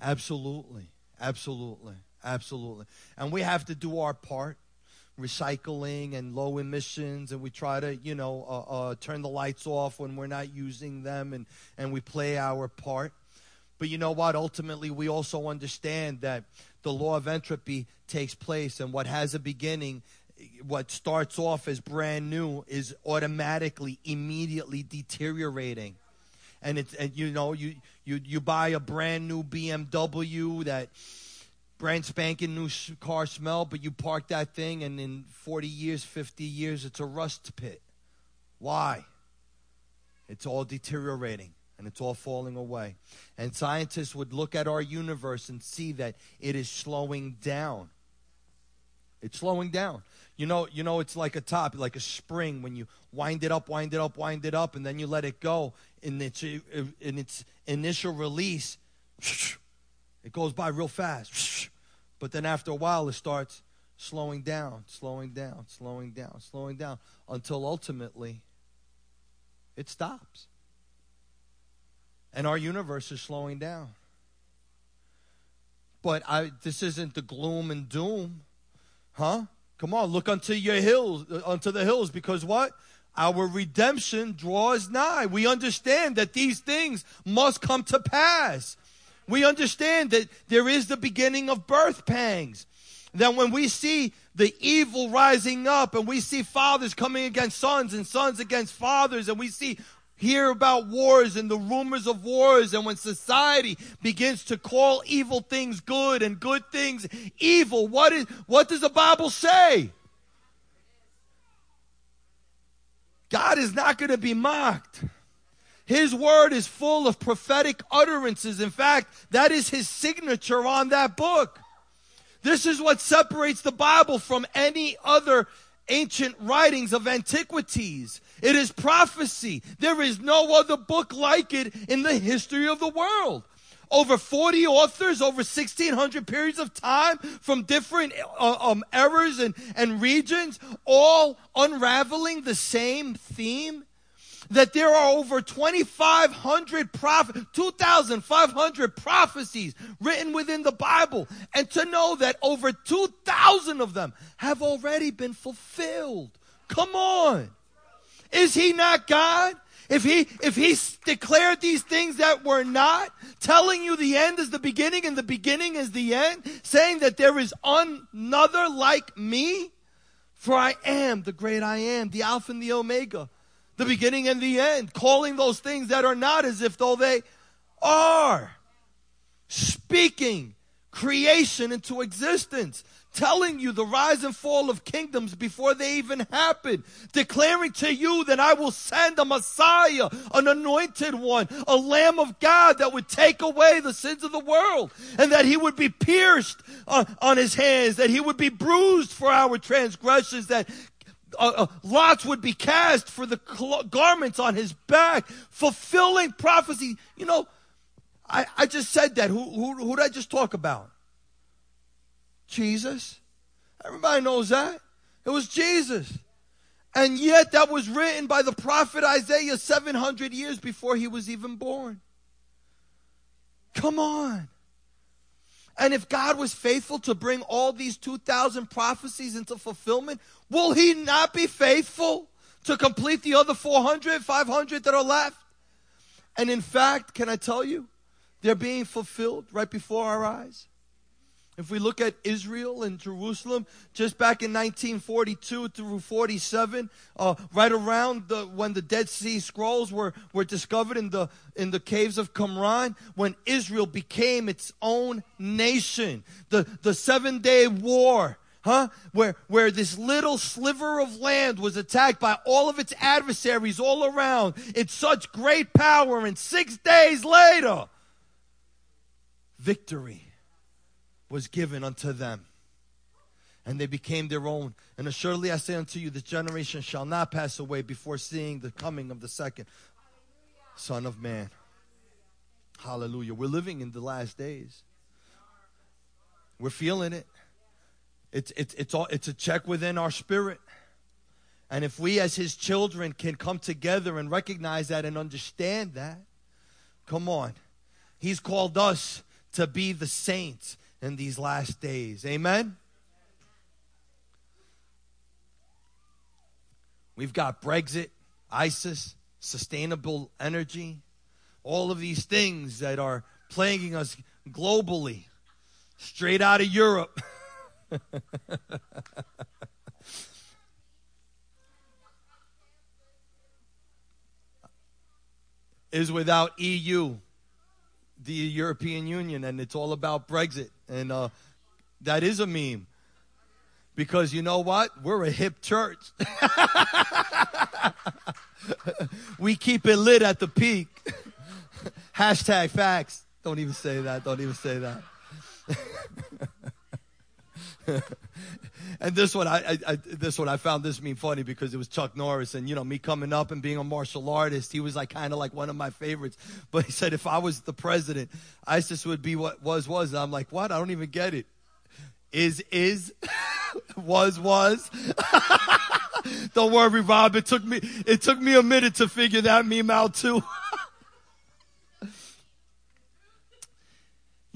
Absolutely. 0.00 0.88
Absolutely. 1.20 1.94
Absolutely. 2.22 2.86
And 3.16 3.32
we 3.32 3.42
have 3.42 3.64
to 3.66 3.74
do 3.74 4.00
our 4.00 4.14
part 4.14 4.58
recycling 5.20 6.14
and 6.14 6.34
low 6.34 6.58
emissions 6.58 7.32
and 7.32 7.40
we 7.40 7.48
try 7.48 7.80
to 7.80 7.96
you 7.96 8.14
know 8.14 8.44
uh, 8.48 8.60
uh, 8.60 8.94
turn 9.00 9.22
the 9.22 9.28
lights 9.28 9.66
off 9.66 9.98
when 9.98 10.14
we're 10.14 10.26
not 10.26 10.54
using 10.54 11.02
them 11.02 11.32
and, 11.32 11.46
and 11.78 11.92
we 11.92 12.00
play 12.00 12.36
our 12.36 12.68
part. 12.68 13.12
But 13.78 13.88
you 13.88 13.98
know 13.98 14.12
what? 14.12 14.34
Ultimately 14.34 14.90
we 14.90 15.08
also 15.08 15.48
understand 15.48 16.20
that 16.20 16.44
the 16.82 16.92
law 16.92 17.16
of 17.16 17.26
entropy 17.26 17.86
takes 18.08 18.34
place 18.34 18.80
and 18.80 18.92
what 18.92 19.06
has 19.06 19.34
a 19.34 19.38
beginning 19.38 20.02
what 20.66 20.90
starts 20.90 21.38
off 21.38 21.68
as 21.68 21.80
brand 21.80 22.28
new 22.28 22.64
is 22.68 22.94
automatically 23.04 23.98
immediately 24.04 24.82
deteriorating. 24.82 25.94
And 26.62 26.78
it's 26.78 26.94
and 26.94 27.12
you 27.14 27.30
know 27.30 27.52
you 27.52 27.76
you 28.04 28.20
you 28.24 28.40
buy 28.40 28.68
a 28.68 28.80
brand 28.80 29.28
new 29.28 29.42
BMW 29.42 30.64
that 30.64 30.88
brand 31.78 32.04
spanking 32.04 32.54
new 32.54 32.68
car 33.00 33.26
smell, 33.26 33.64
but 33.64 33.82
you 33.82 33.90
park 33.90 34.28
that 34.28 34.54
thing 34.54 34.82
and 34.82 34.98
in 34.98 35.24
40 35.28 35.66
years, 35.66 36.04
50 36.04 36.44
years, 36.44 36.84
it's 36.84 37.00
a 37.00 37.04
rust 37.04 37.54
pit. 37.56 37.82
Why? 38.58 39.04
It's 40.28 40.46
all 40.46 40.64
deteriorating 40.64 41.52
and 41.78 41.86
it's 41.86 42.00
all 42.00 42.14
falling 42.14 42.56
away. 42.56 42.96
And 43.36 43.54
scientists 43.54 44.14
would 44.14 44.32
look 44.32 44.54
at 44.54 44.66
our 44.66 44.80
universe 44.80 45.48
and 45.48 45.62
see 45.62 45.92
that 45.92 46.16
it 46.40 46.56
is 46.56 46.70
slowing 46.70 47.36
down. 47.42 47.90
It's 49.22 49.38
slowing 49.38 49.70
down. 49.70 50.02
You 50.36 50.46
know, 50.46 50.68
you 50.70 50.82
know, 50.82 51.00
it's 51.00 51.16
like 51.16 51.36
a 51.36 51.40
top, 51.40 51.74
like 51.76 51.96
a 51.96 52.00
spring. 52.00 52.62
When 52.62 52.76
you 52.76 52.86
wind 53.12 53.44
it 53.44 53.52
up, 53.52 53.68
wind 53.68 53.94
it 53.94 54.00
up, 54.00 54.16
wind 54.16 54.44
it 54.44 54.54
up, 54.54 54.76
and 54.76 54.84
then 54.84 54.98
you 54.98 55.06
let 55.06 55.24
it 55.24 55.40
go 55.40 55.72
in 56.02 56.20
its 56.20 56.42
uh, 56.44 56.84
in 57.00 57.18
its 57.18 57.44
initial 57.66 58.12
release. 58.12 58.78
It 60.26 60.32
goes 60.32 60.52
by 60.52 60.68
real 60.68 60.88
fast. 60.88 61.70
But 62.18 62.32
then 62.32 62.46
after 62.46 62.70
a 62.70 62.74
while, 62.74 63.10
it 63.10 63.12
starts 63.12 63.60
slowing 63.98 64.40
down, 64.40 64.84
slowing 64.86 65.32
down, 65.32 65.66
slowing 65.68 66.12
down, 66.12 66.40
slowing 66.40 66.76
down 66.76 66.98
until 67.28 67.66
ultimately 67.66 68.40
it 69.76 69.90
stops. 69.90 70.46
And 72.32 72.46
our 72.46 72.56
universe 72.56 73.12
is 73.12 73.20
slowing 73.20 73.58
down. 73.58 73.90
But 76.02 76.22
I, 76.26 76.52
this 76.62 76.82
isn't 76.82 77.14
the 77.14 77.20
gloom 77.20 77.70
and 77.70 77.86
doom, 77.86 78.40
huh? 79.12 79.42
Come 79.76 79.92
on, 79.92 80.08
look 80.08 80.30
unto 80.30 80.54
your 80.54 80.76
hills, 80.76 81.26
uh, 81.30 81.42
unto 81.44 81.70
the 81.70 81.84
hills, 81.84 82.10
because 82.10 82.46
what? 82.46 82.72
Our 83.14 83.46
redemption 83.46 84.32
draws 84.32 84.88
nigh. 84.88 85.26
We 85.26 85.46
understand 85.46 86.16
that 86.16 86.32
these 86.32 86.60
things 86.60 87.04
must 87.26 87.60
come 87.60 87.82
to 87.84 88.00
pass 88.00 88.78
we 89.28 89.44
understand 89.44 90.10
that 90.10 90.28
there 90.48 90.68
is 90.68 90.86
the 90.86 90.96
beginning 90.96 91.50
of 91.50 91.66
birth 91.66 92.06
pangs. 92.06 92.66
That 93.14 93.34
when 93.34 93.50
we 93.50 93.68
see 93.68 94.12
the 94.34 94.54
evil 94.60 95.08
rising 95.08 95.66
up 95.66 95.94
and 95.94 96.06
we 96.06 96.20
see 96.20 96.42
fathers 96.42 96.94
coming 96.94 97.24
against 97.24 97.58
sons 97.58 97.94
and 97.94 98.06
sons 98.06 98.40
against 98.40 98.74
fathers 98.74 99.28
and 99.28 99.38
we 99.38 99.48
see 99.48 99.78
hear 100.16 100.50
about 100.50 100.86
wars 100.86 101.36
and 101.36 101.50
the 101.50 101.58
rumors 101.58 102.06
of 102.06 102.24
wars 102.24 102.72
and 102.72 102.84
when 102.86 102.96
society 102.96 103.76
begins 104.02 104.44
to 104.44 104.56
call 104.56 105.02
evil 105.06 105.40
things 105.40 105.80
good 105.80 106.22
and 106.22 106.40
good 106.40 106.62
things 106.72 107.06
evil 107.38 107.86
what 107.86 108.12
is 108.12 108.24
what 108.46 108.68
does 108.68 108.80
the 108.80 108.88
bible 108.88 109.28
say 109.28 109.90
god 113.28 113.58
is 113.58 113.74
not 113.74 113.98
going 113.98 114.10
to 114.10 114.16
be 114.18 114.32
mocked 114.32 115.04
his 115.86 116.14
word 116.14 116.52
is 116.52 116.66
full 116.66 117.06
of 117.06 117.18
prophetic 117.18 117.82
utterances. 117.90 118.60
In 118.60 118.70
fact, 118.70 119.08
that 119.30 119.52
is 119.52 119.70
his 119.70 119.88
signature 119.88 120.66
on 120.66 120.90
that 120.90 121.16
book. 121.16 121.60
This 122.42 122.66
is 122.66 122.80
what 122.80 123.00
separates 123.00 123.62
the 123.62 123.72
Bible 123.72 124.18
from 124.18 124.46
any 124.54 124.96
other 125.04 125.46
ancient 125.88 126.34
writings 126.40 126.92
of 126.92 127.06
antiquities. 127.06 128.20
It 128.42 128.56
is 128.56 128.72
prophecy. 128.72 129.62
There 129.78 130.02
is 130.02 130.20
no 130.20 130.58
other 130.58 130.76
book 130.76 131.14
like 131.14 131.54
it 131.54 131.72
in 131.88 132.02
the 132.02 132.18
history 132.18 132.68
of 132.68 132.80
the 132.80 132.88
world 132.88 133.44
over 133.90 134.18
40 134.18 134.66
authors 134.66 135.22
over 135.22 135.36
1600 135.36 136.26
periods 136.26 136.58
of 136.58 136.74
time 136.74 137.18
from 137.18 137.62
different 137.62 138.12
uh, 138.38 138.56
um, 138.60 138.84
eras 138.92 139.38
and, 139.38 139.54
and 139.76 140.02
regions 140.02 140.58
all 140.84 141.38
unraveling 141.54 142.42
the 142.42 142.54
same 142.54 143.14
theme 143.14 143.84
that 144.50 144.72
there 144.72 144.88
are 144.88 145.16
over 145.16 145.40
2,500 145.40 146.92
prophet, 146.92 147.46
2,500 147.52 148.96
prophecies 148.96 149.74
written 150.00 150.32
within 150.32 150.62
the 150.62 150.72
Bible, 150.72 151.28
and 151.54 151.70
to 151.70 151.84
know 151.84 152.16
that 152.16 152.36
over 152.42 152.72
2,000 152.72 153.80
of 153.80 153.94
them 153.94 154.12
have 154.36 154.62
already 154.62 155.10
been 155.10 155.32
fulfilled. 155.32 156.30
Come 156.68 156.94
on. 156.94 157.50
Is 158.32 158.54
he 158.54 158.72
not 158.72 159.06
God? 159.06 159.54
If 159.88 160.02
he, 160.02 160.26
if 160.42 160.56
he 160.56 160.76
declared 161.04 161.60
these 161.60 161.82
things 161.82 162.16
that 162.16 162.44
were 162.44 162.64
not, 162.64 163.10
telling 163.40 163.84
you 163.84 163.96
the 163.96 164.16
end 164.16 164.38
is 164.38 164.50
the 164.50 164.58
beginning 164.58 165.06
and 165.06 165.16
the 165.16 165.22
beginning 165.22 165.76
is 165.76 165.92
the 165.92 166.14
end, 166.14 166.42
saying 166.62 167.00
that 167.00 167.16
there 167.16 167.38
is 167.38 167.54
another 167.62 168.68
like 168.68 169.16
me, 169.16 169.70
for 170.34 170.54
I 170.54 170.74
am 170.84 171.22
the 171.22 171.32
great 171.32 171.62
I 171.62 171.78
am, 171.78 172.10
the 172.10 172.22
Alpha 172.22 172.52
and 172.52 172.62
the 172.62 172.72
Omega, 172.72 173.28
the 173.76 173.84
beginning 173.84 174.28
and 174.28 174.40
the 174.40 174.60
end, 174.60 174.92
calling 174.92 175.36
those 175.36 175.60
things 175.60 175.88
that 175.88 176.04
are 176.04 176.14
not 176.14 176.44
as 176.44 176.62
if 176.62 176.76
though 176.76 176.96
they 176.96 177.22
are, 177.82 178.56
speaking 179.48 180.54
creation 180.90 181.72
into 181.72 182.00
existence 182.00 182.82
telling 183.16 183.58
you 183.58 183.72
the 183.72 183.84
rise 183.84 184.22
and 184.22 184.36
fall 184.36 184.68
of 184.70 184.84
kingdoms 184.84 185.34
before 185.34 185.74
they 185.74 185.94
even 185.94 186.26
happen, 186.30 186.84
declaring 187.12 187.72
to 187.72 187.92
you 187.92 188.24
that 188.24 188.38
I 188.38 188.52
will 188.52 188.70
send 188.70 189.18
a 189.18 189.24
Messiah, 189.24 190.08
an 190.34 190.46
anointed 190.46 191.14
one, 191.14 191.48
a 191.66 191.76
Lamb 191.76 192.18
of 192.18 192.38
God 192.38 192.78
that 192.78 192.92
would 192.92 193.08
take 193.08 193.42
away 193.42 193.80
the 193.80 193.94
sins 193.94 194.22
of 194.22 194.32
the 194.32 194.38
world, 194.38 194.92
and 195.18 195.32
that 195.32 195.46
he 195.46 195.56
would 195.56 195.76
be 195.76 195.88
pierced 195.88 196.60
uh, 196.86 197.06
on 197.20 197.38
his 197.38 197.54
hands, 197.54 197.96
that 197.96 198.10
he 198.10 198.20
would 198.20 198.36
be 198.36 198.50
bruised 198.50 199.12
for 199.12 199.32
our 199.32 199.56
transgressions, 199.56 200.48
that 200.48 200.68
uh, 201.38 201.52
uh, 201.56 201.66
lots 201.82 202.24
would 202.24 202.40
be 202.40 202.52
cast 202.52 203.08
for 203.08 203.26
the 203.26 203.40
cl- 203.56 203.84
garments 203.84 204.38
on 204.38 204.54
his 204.54 204.72
back, 204.72 205.26
fulfilling 205.50 206.32
prophecy. 206.32 206.96
You 207.16 207.26
know, 207.26 207.46
I, 208.28 208.46
I 208.56 208.66
just 208.66 208.90
said 208.90 209.14
that. 209.16 209.30
Who, 209.30 209.42
who, 209.50 209.74
who 209.74 209.96
did 209.96 210.04
I 210.04 210.08
just 210.08 210.30
talk 210.30 210.54
about? 210.54 210.90
Jesus. 212.46 213.18
Everybody 213.84 214.22
knows 214.22 214.48
that. 214.50 214.80
It 215.24 215.30
was 215.30 215.48
Jesus. 215.48 216.18
And 216.94 217.18
yet 217.18 217.52
that 217.52 217.70
was 217.70 217.88
written 217.88 218.26
by 218.26 218.42
the 218.42 218.52
prophet 218.52 219.04
Isaiah 219.04 219.58
700 219.58 220.32
years 220.32 220.58
before 220.58 220.96
he 220.96 221.08
was 221.08 221.28
even 221.28 221.56
born. 221.56 222.00
Come 223.74 223.98
on. 223.98 224.48
And 225.78 225.92
if 225.92 226.08
God 226.08 226.38
was 226.38 226.54
faithful 226.54 226.98
to 227.00 227.14
bring 227.14 227.42
all 227.42 227.72
these 227.72 227.96
2,000 227.96 228.70
prophecies 228.70 229.36
into 229.36 229.56
fulfillment, 229.56 230.20
will 230.50 230.72
he 230.72 230.94
not 230.94 231.34
be 231.34 231.46
faithful 231.46 232.28
to 232.64 232.76
complete 232.76 233.22
the 233.22 233.34
other 233.34 233.54
400, 233.54 234.24
500 234.24 234.84
that 234.84 234.94
are 234.94 235.04
left? 235.04 235.36
And 236.36 236.50
in 236.50 236.60
fact, 236.60 237.14
can 237.14 237.28
I 237.28 237.36
tell 237.36 237.62
you, 237.62 237.86
they're 238.42 238.54
being 238.54 238.84
fulfilled 238.84 239.46
right 239.52 239.68
before 239.68 240.06
our 240.06 240.24
eyes. 240.24 240.66
If 241.58 241.70
we 241.70 241.78
look 241.78 242.02
at 242.02 242.14
Israel 242.22 242.82
and 242.82 242.98
Jerusalem, 242.98 243.66
just 243.94 244.18
back 244.18 244.42
in 244.42 244.52
1942 244.52 245.68
through 245.68 246.00
47, 246.00 246.90
uh, 247.18 247.34
right 247.54 247.72
around 247.72 248.28
the, 248.28 248.44
when 248.44 248.74
the 248.74 248.82
Dead 248.82 249.08
Sea 249.08 249.40
Scrolls 249.40 249.90
were, 249.90 250.12
were 250.34 250.44
discovered 250.44 250.98
in 250.98 251.08
the, 251.08 251.28
in 251.54 251.70
the 251.70 251.80
caves 251.80 252.18
of 252.18 252.34
Qumran, 252.34 252.94
when 253.14 253.36
Israel 253.46 253.86
became 253.86 254.50
its 254.50 254.74
own 254.82 255.24
nation, 255.38 256.24
the, 256.50 256.66
the 256.82 256.92
seven 256.92 257.38
day 257.38 257.66
war, 257.66 258.36
huh? 258.60 258.88
Where, 259.12 259.36
where 259.48 259.70
this 259.70 259.96
little 259.96 260.36
sliver 260.36 261.00
of 261.00 261.16
land 261.16 261.58
was 261.58 261.78
attacked 261.78 262.20
by 262.20 262.36
all 262.44 262.68
of 262.68 262.78
its 262.78 262.92
adversaries 263.00 263.80
all 263.80 264.04
around. 264.04 264.54
It's 264.74 264.92
such 264.92 265.32
great 265.32 265.72
power, 265.72 266.26
and 266.26 266.36
six 266.36 266.76
days 266.76 267.24
later, 267.24 267.86
victory 269.58 270.25
was 271.28 271.48
given 271.48 271.84
unto 271.84 272.12
them. 272.12 272.46
And 273.64 273.80
they 273.80 273.86
became 273.86 274.28
their 274.28 274.46
own. 274.46 274.74
And 274.96 275.08
assuredly 275.08 275.50
I 275.50 275.56
say 275.56 275.74
unto 275.74 275.98
you, 275.98 276.10
this 276.10 276.22
generation 276.22 276.82
shall 276.82 277.04
not 277.04 277.32
pass 277.32 277.58
away 277.58 277.82
before 277.82 278.16
seeing 278.16 278.60
the 278.60 278.70
coming 278.70 279.10
of 279.10 279.20
the 279.20 279.28
second 279.28 279.66
Son 280.76 281.04
of 281.04 281.20
Man. 281.20 281.50
Hallelujah. 282.78 283.34
We're 283.34 283.48
living 283.48 283.80
in 283.80 283.90
the 283.90 284.00
last 284.00 284.38
days. 284.38 284.82
We're 286.60 286.70
feeling 286.70 287.12
it. 287.12 287.26
It's, 288.32 288.52
it's, 288.56 288.74
it's, 288.74 288.94
all, 288.94 289.06
it's 289.10 289.28
a 289.28 289.34
check 289.34 289.66
within 289.66 289.98
our 289.98 290.10
spirit. 290.10 290.60
And 291.70 291.84
if 291.84 291.98
we, 291.98 292.20
as 292.20 292.36
His 292.36 292.54
children, 292.54 293.12
can 293.12 293.34
come 293.34 293.58
together 293.58 294.18
and 294.18 294.30
recognize 294.30 294.88
that 294.88 295.04
and 295.04 295.18
understand 295.18 295.94
that, 295.94 296.20
come 297.06 297.28
on. 297.28 297.54
He's 298.18 298.38
called 298.38 298.78
us 298.78 299.22
to 299.52 299.66
be 299.66 299.92
the 299.92 300.06
saints 300.06 300.76
in 301.02 301.16
these 301.16 301.38
last 301.38 301.80
days. 301.80 302.24
Amen? 302.24 302.76
We've 307.16 307.32
got 307.32 307.62
Brexit, 307.62 308.10
ISIS, 308.50 309.14
sustainable 309.40 310.30
energy, 310.38 310.98
all 311.62 311.90
of 311.90 311.98
these 311.98 312.24
things 312.24 312.80
that 312.80 312.98
are 312.98 313.24
plaguing 313.48 313.94
us 313.94 314.16
globally, 314.48 315.24
straight 315.96 316.42
out 316.42 316.60
of 316.60 316.66
Europe. 316.66 317.20
is 325.92 326.12
without 326.12 326.58
EU 326.58 327.16
the 328.22 328.32
European 328.32 329.06
Union, 329.06 329.44
and 329.44 329.60
it's 329.60 329.74
all 329.74 329.92
about 329.92 330.28
Brexit. 330.28 330.70
And 330.88 331.12
uh, 331.12 331.28
that 332.02 332.22
is 332.22 332.38
a 332.40 332.46
meme. 332.46 332.86
Because 333.94 334.34
you 334.34 334.42
know 334.42 334.60
what? 334.60 334.90
We're 335.02 335.24
a 335.24 335.30
hip 335.30 335.62
church. 335.62 335.98
we 339.38 339.56
keep 339.56 339.86
it 339.86 339.96
lit 339.96 340.20
at 340.22 340.38
the 340.38 340.48
peak. 340.48 340.88
Hashtag 342.16 342.70
facts. 342.70 343.22
Don't 343.42 343.58
even 343.58 343.72
say 343.72 344.02
that. 344.02 344.22
Don't 344.24 344.40
even 344.40 344.54
say 344.54 344.78
that. 344.78 345.02
and 349.00 349.14
this 349.14 349.34
one, 349.34 349.46
I, 349.46 349.58
I, 349.58 349.78
I, 349.86 349.96
this 349.96 350.38
one, 350.38 350.48
I 350.48 350.56
found 350.56 350.82
this 350.82 351.00
meme 351.00 351.16
funny 351.16 351.42
because 351.42 351.74
it 351.74 351.76
was 351.76 351.88
Chuck 351.88 352.16
Norris, 352.16 352.54
and 352.54 352.68
you 352.68 352.74
know, 352.74 352.84
me 352.84 352.98
coming 352.98 353.32
up 353.32 353.50
and 353.50 353.62
being 353.62 353.78
a 353.78 353.84
martial 353.84 354.28
artist, 354.30 354.72
he 354.72 354.80
was 354.80 354.96
like 354.96 355.10
kind 355.10 355.32
of 355.32 355.38
like 355.38 355.54
one 355.54 355.70
of 355.70 355.76
my 355.76 355.90
favorites. 355.90 356.36
But 356.70 356.84
he 356.84 356.92
said 356.92 357.12
if 357.12 357.26
I 357.26 357.38
was 357.38 357.60
the 357.60 357.72
president, 357.72 358.30
ISIS 358.66 359.04
would 359.06 359.22
be 359.22 359.36
what 359.36 359.62
was 359.62 359.88
was. 359.88 360.12
And 360.12 360.20
I'm 360.20 360.30
like, 360.30 360.50
what? 360.50 360.72
I 360.72 360.78
don't 360.78 360.90
even 360.90 361.10
get 361.10 361.34
it. 361.34 361.46
Is 362.32 362.60
is 362.70 363.12
was 363.96 364.38
was. 364.38 364.90
don't 366.54 366.72
worry, 366.72 367.00
Rob. 367.00 367.36
It 367.36 367.46
took 367.46 367.64
me 367.64 367.80
it 368.06 368.22
took 368.22 368.40
me 368.40 368.54
a 368.56 368.62
minute 368.62 368.96
to 368.96 369.08
figure 369.08 369.40
that 369.42 369.66
meme 369.66 369.90
out 369.90 370.14
too. 370.14 370.42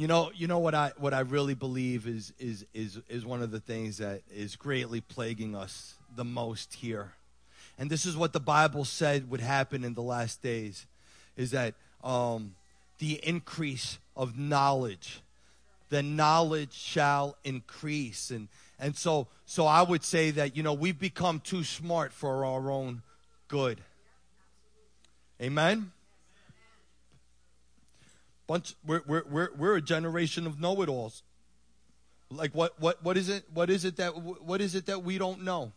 You 0.00 0.06
know, 0.06 0.30
you 0.34 0.46
know 0.46 0.60
what 0.60 0.74
I 0.74 0.92
what 0.96 1.12
I 1.12 1.20
really 1.20 1.52
believe 1.52 2.06
is 2.06 2.32
is 2.38 2.64
is 2.72 2.98
is 3.10 3.26
one 3.26 3.42
of 3.42 3.50
the 3.50 3.60
things 3.60 3.98
that 3.98 4.22
is 4.34 4.56
greatly 4.56 5.02
plaguing 5.02 5.54
us 5.54 5.96
the 6.16 6.24
most 6.24 6.72
here. 6.72 7.12
And 7.78 7.90
this 7.90 8.06
is 8.06 8.16
what 8.16 8.32
the 8.32 8.40
Bible 8.40 8.86
said 8.86 9.30
would 9.30 9.42
happen 9.42 9.84
in 9.84 9.92
the 9.92 10.00
last 10.00 10.40
days 10.40 10.86
is 11.36 11.50
that 11.50 11.74
um, 12.02 12.54
the 12.96 13.20
increase 13.22 13.98
of 14.16 14.38
knowledge 14.38 15.20
the 15.90 16.02
knowledge 16.02 16.72
shall 16.72 17.36
increase 17.44 18.30
and 18.30 18.48
and 18.78 18.96
so 18.96 19.26
so 19.44 19.66
I 19.66 19.82
would 19.82 20.02
say 20.02 20.30
that 20.30 20.56
you 20.56 20.62
know 20.62 20.72
we've 20.72 20.98
become 20.98 21.40
too 21.40 21.62
smart 21.62 22.14
for 22.14 22.46
our 22.46 22.70
own 22.70 23.02
good. 23.48 23.82
Amen 25.42 25.92
bunch 28.50 28.74
we're 28.84 29.02
we're 29.06 29.22
we're, 29.30 29.48
we're 29.56 29.76
a 29.76 29.80
generation 29.80 30.44
of 30.44 30.58
know-it-alls. 30.58 31.22
Like 32.30 32.52
what 32.52 32.80
what 32.80 33.02
what 33.04 33.16
is 33.16 33.28
it 33.28 33.44
what 33.54 33.70
is 33.70 33.84
it 33.84 33.96
that 33.98 34.10
what 34.10 34.60
is 34.60 34.74
it 34.74 34.86
that 34.86 35.04
we 35.04 35.18
don't 35.18 35.44
know? 35.44 35.70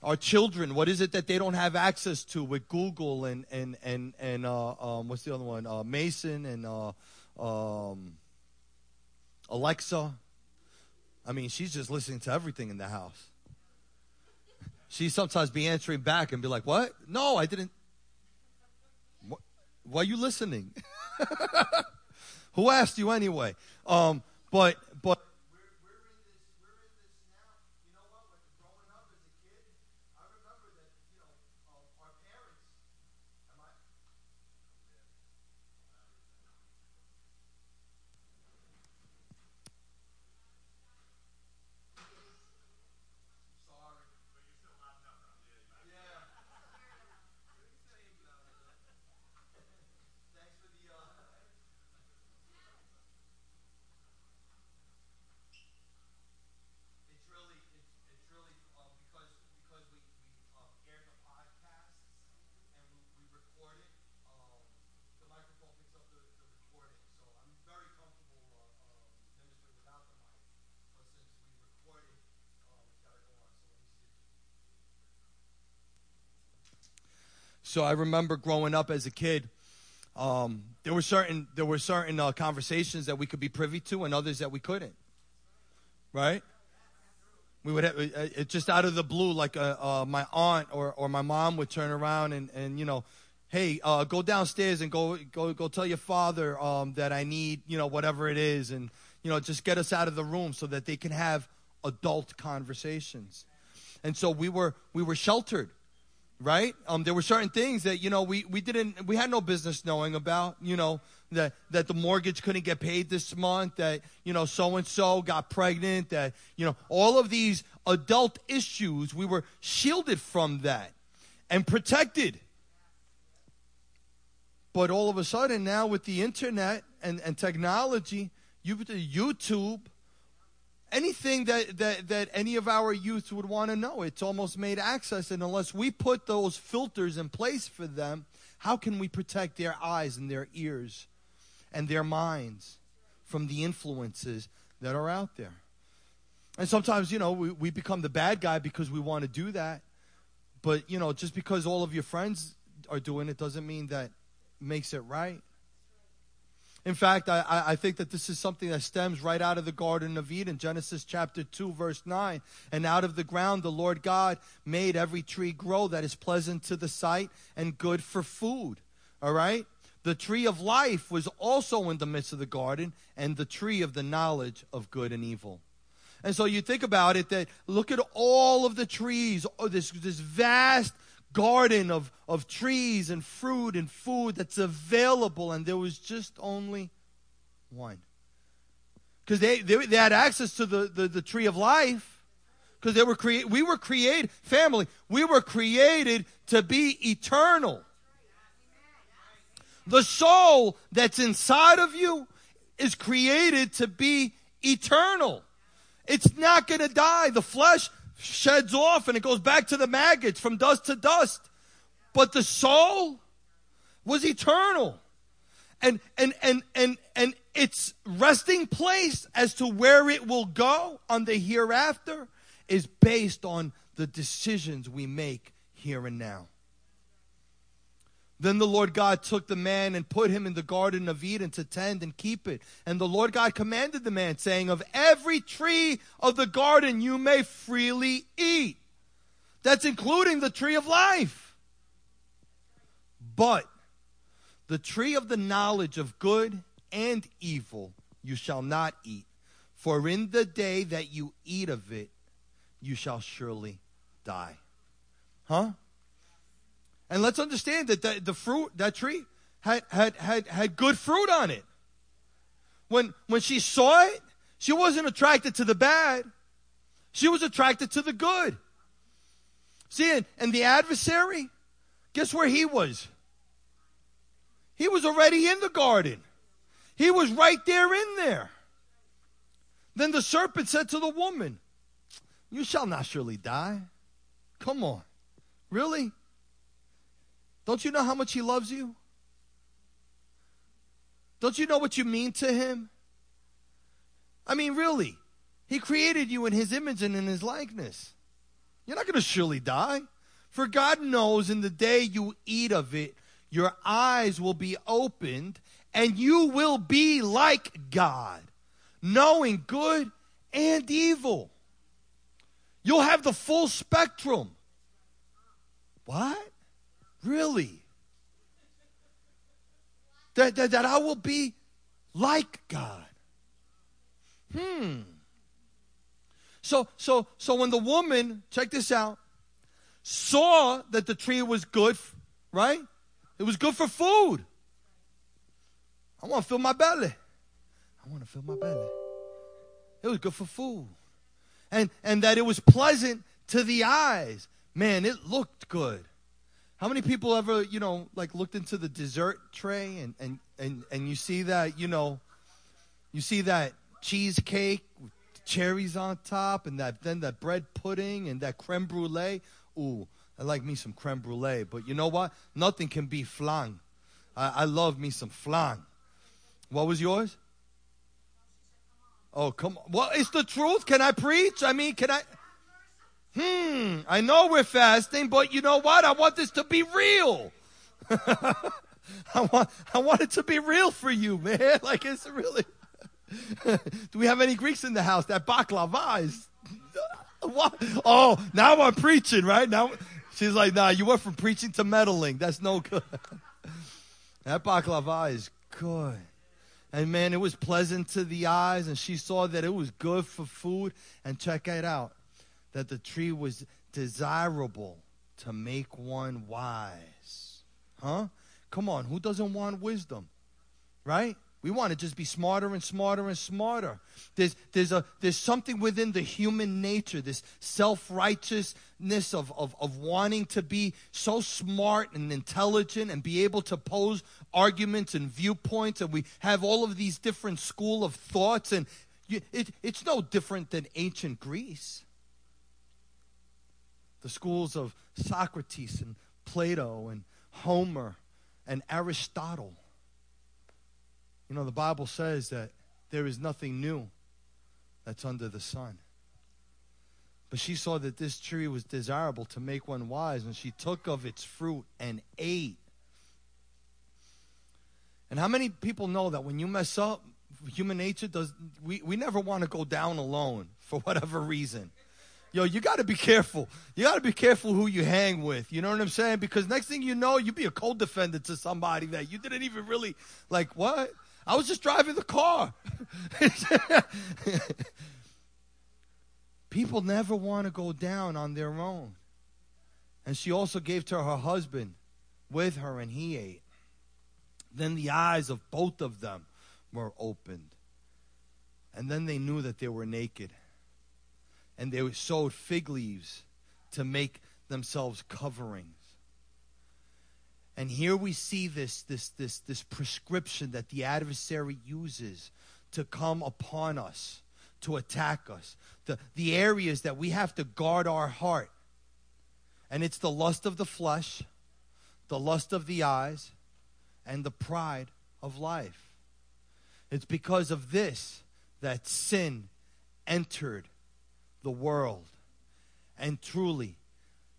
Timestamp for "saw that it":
399.16-399.72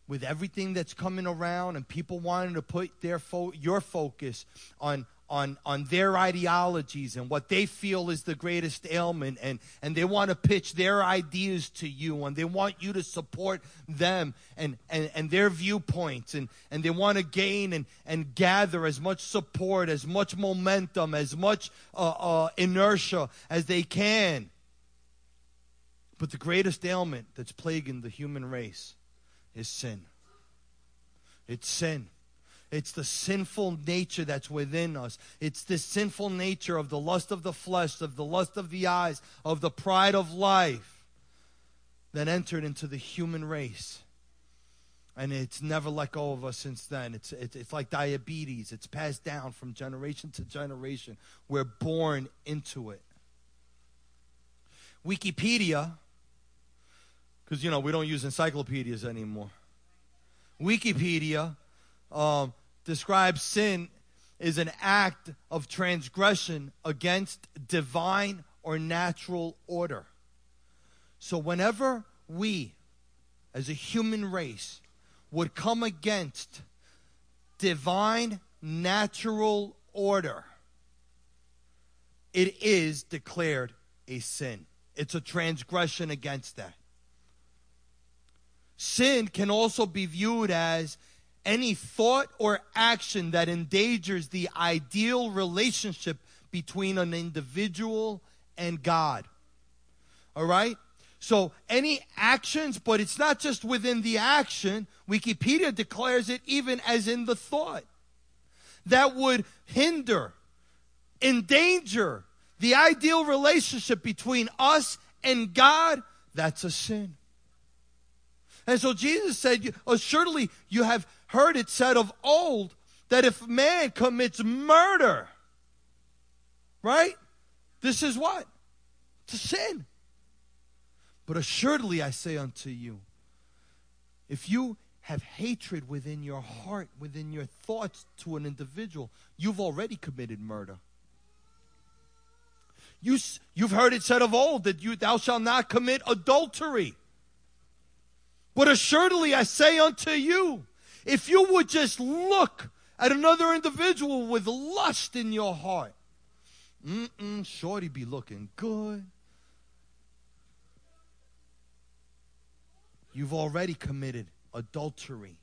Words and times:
with 0.08 0.24
everything 0.24 0.74
that's 0.74 0.94
coming 0.94 1.26
around 1.26 1.76
and 1.78 1.88
people 1.88 2.20
wanting 2.20 2.56
to 2.56 2.62
put 2.62 2.92
their 3.02 3.18
fo- 3.18 3.54
your 3.54 3.82
focus 3.82 4.46
on 4.80 5.06
on 5.30 5.58
on 5.66 5.86
their 5.86 6.18
ideologies 6.18 7.16
and 7.16 7.30
what 7.30 7.48
they 7.48 7.66
feel 7.66 8.10
is 8.10 8.24
the 8.24 8.36
greatest 8.36 8.86
ailment 8.92 9.38
and 9.42 9.60
and 9.82 9.96
they 9.96 10.04
want 10.04 10.30
to 10.30 10.36
pitch 10.36 10.74
their 10.74 11.02
ideas 11.02 11.70
to 11.70 11.88
you 11.88 12.26
and 12.26 12.36
they 12.36 12.44
want 12.44 12.76
you 12.80 12.92
to 12.92 13.02
support 13.02 13.62
them 13.88 14.34
and 14.58 14.78
and, 14.90 15.10
and 15.16 15.32
their 15.32 15.50
viewpoints 15.50 16.34
and 16.34 16.50
and 16.70 16.84
they 16.84 16.90
want 16.90 17.18
to 17.18 17.24
gain 17.24 17.72
and 17.72 17.86
and 18.06 18.36
gather 18.36 18.86
as 18.86 19.00
much 19.00 19.22
support 19.22 19.88
as 19.88 20.06
much 20.06 20.36
momentum 20.36 21.16
as 21.16 21.38
much 21.38 21.72
uh, 21.96 22.10
uh, 22.20 22.50
inertia 22.58 23.30
as 23.50 23.66
they 23.66 23.84
can 23.84 24.50
but 26.22 26.30
the 26.30 26.38
greatest 26.38 26.86
ailment 26.86 27.26
that's 27.36 27.52
plaguing 27.52 28.02
the 28.02 28.10
human 28.10 28.46
race 28.46 28.94
is 29.56 29.68
sin. 29.68 30.06
It's 31.48 31.68
sin. 31.68 32.10
It's 32.70 32.92
the 32.92 33.04
sinful 33.04 33.80
nature 33.88 34.24
that's 34.24 34.48
within 34.48 34.96
us. 34.96 35.18
It's 35.40 35.64
the 35.64 35.80
sinful 35.80 36.30
nature 36.30 36.78
of 36.78 36.90
the 36.90 37.00
lust 37.00 37.32
of 37.32 37.42
the 37.42 37.52
flesh, 37.52 38.02
of 38.02 38.18
the 38.18 38.24
lust 38.24 38.56
of 38.56 38.70
the 38.70 38.86
eyes, 38.86 39.20
of 39.44 39.62
the 39.62 39.72
pride 39.72 40.14
of 40.14 40.32
life 40.32 41.08
that 42.14 42.28
entered 42.28 42.64
into 42.64 42.86
the 42.86 42.98
human 42.98 43.44
race. 43.44 44.04
And 45.18 45.34
it's 45.34 45.60
never 45.60 45.90
let 45.90 46.12
go 46.12 46.34
of 46.34 46.46
us 46.46 46.58
since 46.58 46.86
then. 46.86 47.16
It's, 47.16 47.34
it's, 47.34 47.56
it's 47.56 47.74
like 47.74 47.90
diabetes, 47.90 48.72
it's 48.72 48.86
passed 48.86 49.24
down 49.24 49.54
from 49.54 49.74
generation 49.74 50.30
to 50.36 50.44
generation. 50.44 51.18
We're 51.50 51.64
born 51.64 52.30
into 52.46 52.92
it. 52.92 53.02
Wikipedia 55.04 55.94
because, 57.52 57.66
you 57.66 57.70
know, 57.70 57.82
we 57.82 57.92
don't 57.92 58.08
use 58.08 58.24
encyclopedias 58.24 59.04
anymore. 59.04 59.50
Wikipedia 60.62 61.58
um, 62.10 62.54
describes 62.86 63.42
sin 63.42 63.90
as 64.40 64.58
an 64.58 64.72
act 64.82 65.32
of 65.52 65.68
transgression 65.68 66.72
against 66.86 67.50
divine 67.68 68.46
or 68.64 68.80
natural 68.80 69.58
order. 69.68 70.06
So, 71.20 71.38
whenever 71.38 72.06
we, 72.30 72.72
as 73.54 73.68
a 73.68 73.74
human 73.74 74.32
race, 74.32 74.80
would 75.30 75.54
come 75.54 75.84
against 75.84 76.62
divine 77.58 78.40
natural 78.62 79.76
order, 79.92 80.46
it 82.34 82.64
is 82.64 83.04
declared 83.04 83.74
a 84.08 84.20
sin. 84.20 84.68
It's 84.96 85.16
a 85.16 85.22
transgression 85.22 86.12
against 86.12 86.56
that. 86.56 86.76
Sin 88.84 89.28
can 89.28 89.52
also 89.52 89.86
be 89.86 90.08
viewed 90.08 90.50
as 90.50 90.98
any 91.46 91.76
thought 91.76 92.30
or 92.40 92.62
action 92.76 93.30
that 93.30 93.48
endangers 93.48 94.30
the 94.30 94.50
ideal 94.58 95.30
relationship 95.30 96.18
between 96.50 96.98
an 96.98 97.14
individual 97.14 98.24
and 98.58 98.82
God. 98.82 99.26
All 100.36 100.46
right? 100.46 100.78
So, 101.20 101.52
any 101.70 102.00
actions, 102.18 102.80
but 102.80 103.00
it's 103.00 103.20
not 103.20 103.38
just 103.38 103.64
within 103.64 104.02
the 104.02 104.18
action. 104.18 104.88
Wikipedia 105.08 105.76
declares 105.76 106.28
it 106.28 106.42
even 106.48 106.82
as 106.88 107.08
in 107.08 107.26
the 107.26 107.36
thought 107.36 107.84
that 108.88 109.16
would 109.16 109.46
hinder, 109.64 110.34
endanger 111.22 112.24
the 112.58 112.74
ideal 112.74 113.26
relationship 113.26 114.02
between 114.02 114.50
us 114.58 114.98
and 115.24 115.54
God. 115.54 116.02
That's 116.34 116.64
a 116.64 116.72
sin. 116.72 117.18
And 118.68 118.80
so 118.80 118.94
Jesus 118.94 119.38
said, 119.38 119.74
Assuredly, 119.88 120.50
oh, 120.52 120.56
you 120.70 120.84
have 120.84 121.08
heard 121.28 121.58
it 121.58 121.70
said 121.70 121.98
of 121.98 122.12
old 122.24 122.76
that 123.10 123.26
if 123.26 123.46
man 123.48 123.92
commits 123.92 124.44
murder, 124.44 125.28
right? 126.82 127.16
This 127.82 128.04
is 128.04 128.18
what? 128.18 128.46
To 129.28 129.38
sin. 129.38 129.86
But 131.26 131.38
assuredly, 131.38 132.02
I 132.02 132.10
say 132.12 132.38
unto 132.38 132.70
you, 132.70 133.00
if 134.30 134.50
you 134.50 134.78
have 135.02 135.24
hatred 135.24 135.90
within 135.90 136.24
your 136.24 136.42
heart, 136.42 136.88
within 137.00 137.34
your 137.34 137.46
thoughts 137.46 138.06
to 138.18 138.38
an 138.38 138.46
individual, 138.46 139.10
you've 139.38 139.60
already 139.60 139.96
committed 139.96 140.40
murder. 140.40 140.78
You, 143.02 143.18
you've 143.56 143.72
heard 143.72 143.94
it 143.94 144.04
said 144.04 144.22
of 144.22 144.34
old 144.34 144.64
that 144.66 144.82
you, 144.84 144.96
thou 144.96 145.18
shalt 145.18 145.42
not 145.42 145.70
commit 145.70 146.02
adultery. 146.08 146.94
But 148.54 148.68
assuredly 148.68 149.34
I 149.34 149.44
say 149.44 149.80
unto 149.80 150.12
you, 150.12 150.66
if 151.06 151.30
you 151.30 151.48
would 151.52 151.70
just 151.70 152.00
look 152.00 152.70
at 153.00 153.12
another 153.12 153.54
individual 153.54 154.28
with 154.28 154.46
lust 154.46 155.16
in 155.16 155.34
your 155.34 155.56
heart. 155.56 155.94
Mm-mm, 156.86 157.46
shorty 157.46 157.88
be 157.88 158.06
looking 158.06 158.50
good. 158.56 159.06
You've 163.14 163.34
already 163.34 163.74
committed 163.74 164.28
adultery. 164.54 165.38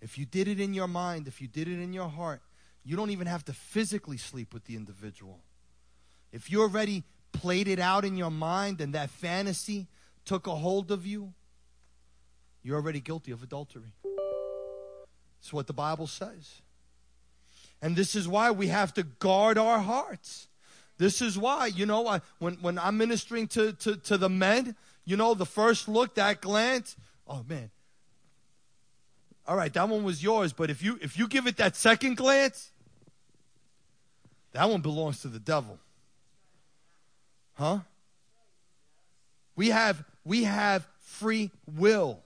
If 0.00 0.18
you 0.18 0.24
did 0.24 0.48
it 0.48 0.60
in 0.60 0.74
your 0.74 0.86
mind, 0.86 1.26
if 1.26 1.40
you 1.40 1.48
did 1.48 1.66
it 1.66 1.80
in 1.80 1.92
your 1.92 2.08
heart, 2.08 2.40
you 2.84 2.96
don't 2.96 3.10
even 3.10 3.26
have 3.26 3.44
to 3.46 3.52
physically 3.52 4.16
sleep 4.16 4.54
with 4.54 4.64
the 4.64 4.76
individual. 4.76 5.40
If 6.32 6.50
you 6.50 6.60
already 6.62 7.04
played 7.32 7.68
it 7.68 7.78
out 7.78 8.04
in 8.04 8.16
your 8.16 8.30
mind 8.30 8.80
and 8.80 8.94
that 8.94 9.10
fantasy 9.10 9.88
took 10.24 10.46
a 10.46 10.54
hold 10.54 10.90
of 10.90 11.06
you, 11.06 11.32
you're 12.62 12.76
already 12.76 13.00
guilty 13.00 13.30
of 13.30 13.42
adultery. 13.42 13.92
That's 15.40 15.52
what 15.52 15.66
the 15.66 15.72
Bible 15.72 16.06
says. 16.06 16.60
And 17.80 17.94
this 17.94 18.16
is 18.16 18.26
why 18.26 18.50
we 18.50 18.68
have 18.68 18.92
to 18.94 19.04
guard 19.04 19.56
our 19.56 19.78
hearts. 19.78 20.48
This 20.98 21.22
is 21.22 21.38
why, 21.38 21.66
you 21.66 21.86
know, 21.86 22.08
I, 22.08 22.20
when, 22.40 22.54
when 22.54 22.78
I'm 22.78 22.98
ministering 22.98 23.46
to, 23.48 23.72
to, 23.72 23.96
to 23.96 24.18
the 24.18 24.28
men, 24.28 24.74
you 25.04 25.16
know, 25.16 25.34
the 25.34 25.46
first 25.46 25.88
look, 25.88 26.16
that 26.16 26.40
glance, 26.40 26.96
oh 27.26 27.44
man. 27.48 27.70
All 29.46 29.56
right, 29.56 29.72
that 29.72 29.88
one 29.88 30.04
was 30.04 30.22
yours, 30.22 30.52
but 30.52 30.68
if 30.68 30.82
you 30.82 30.98
if 31.00 31.18
you 31.18 31.26
give 31.26 31.46
it 31.46 31.56
that 31.56 31.74
second 31.74 32.18
glance, 32.18 32.70
that 34.52 34.68
one 34.68 34.82
belongs 34.82 35.22
to 35.22 35.28
the 35.28 35.38
devil. 35.38 35.78
Huh? 37.54 37.78
We 39.56 39.68
have 39.70 40.04
we 40.24 40.44
have 40.44 40.86
free 41.00 41.50
will. 41.66 42.20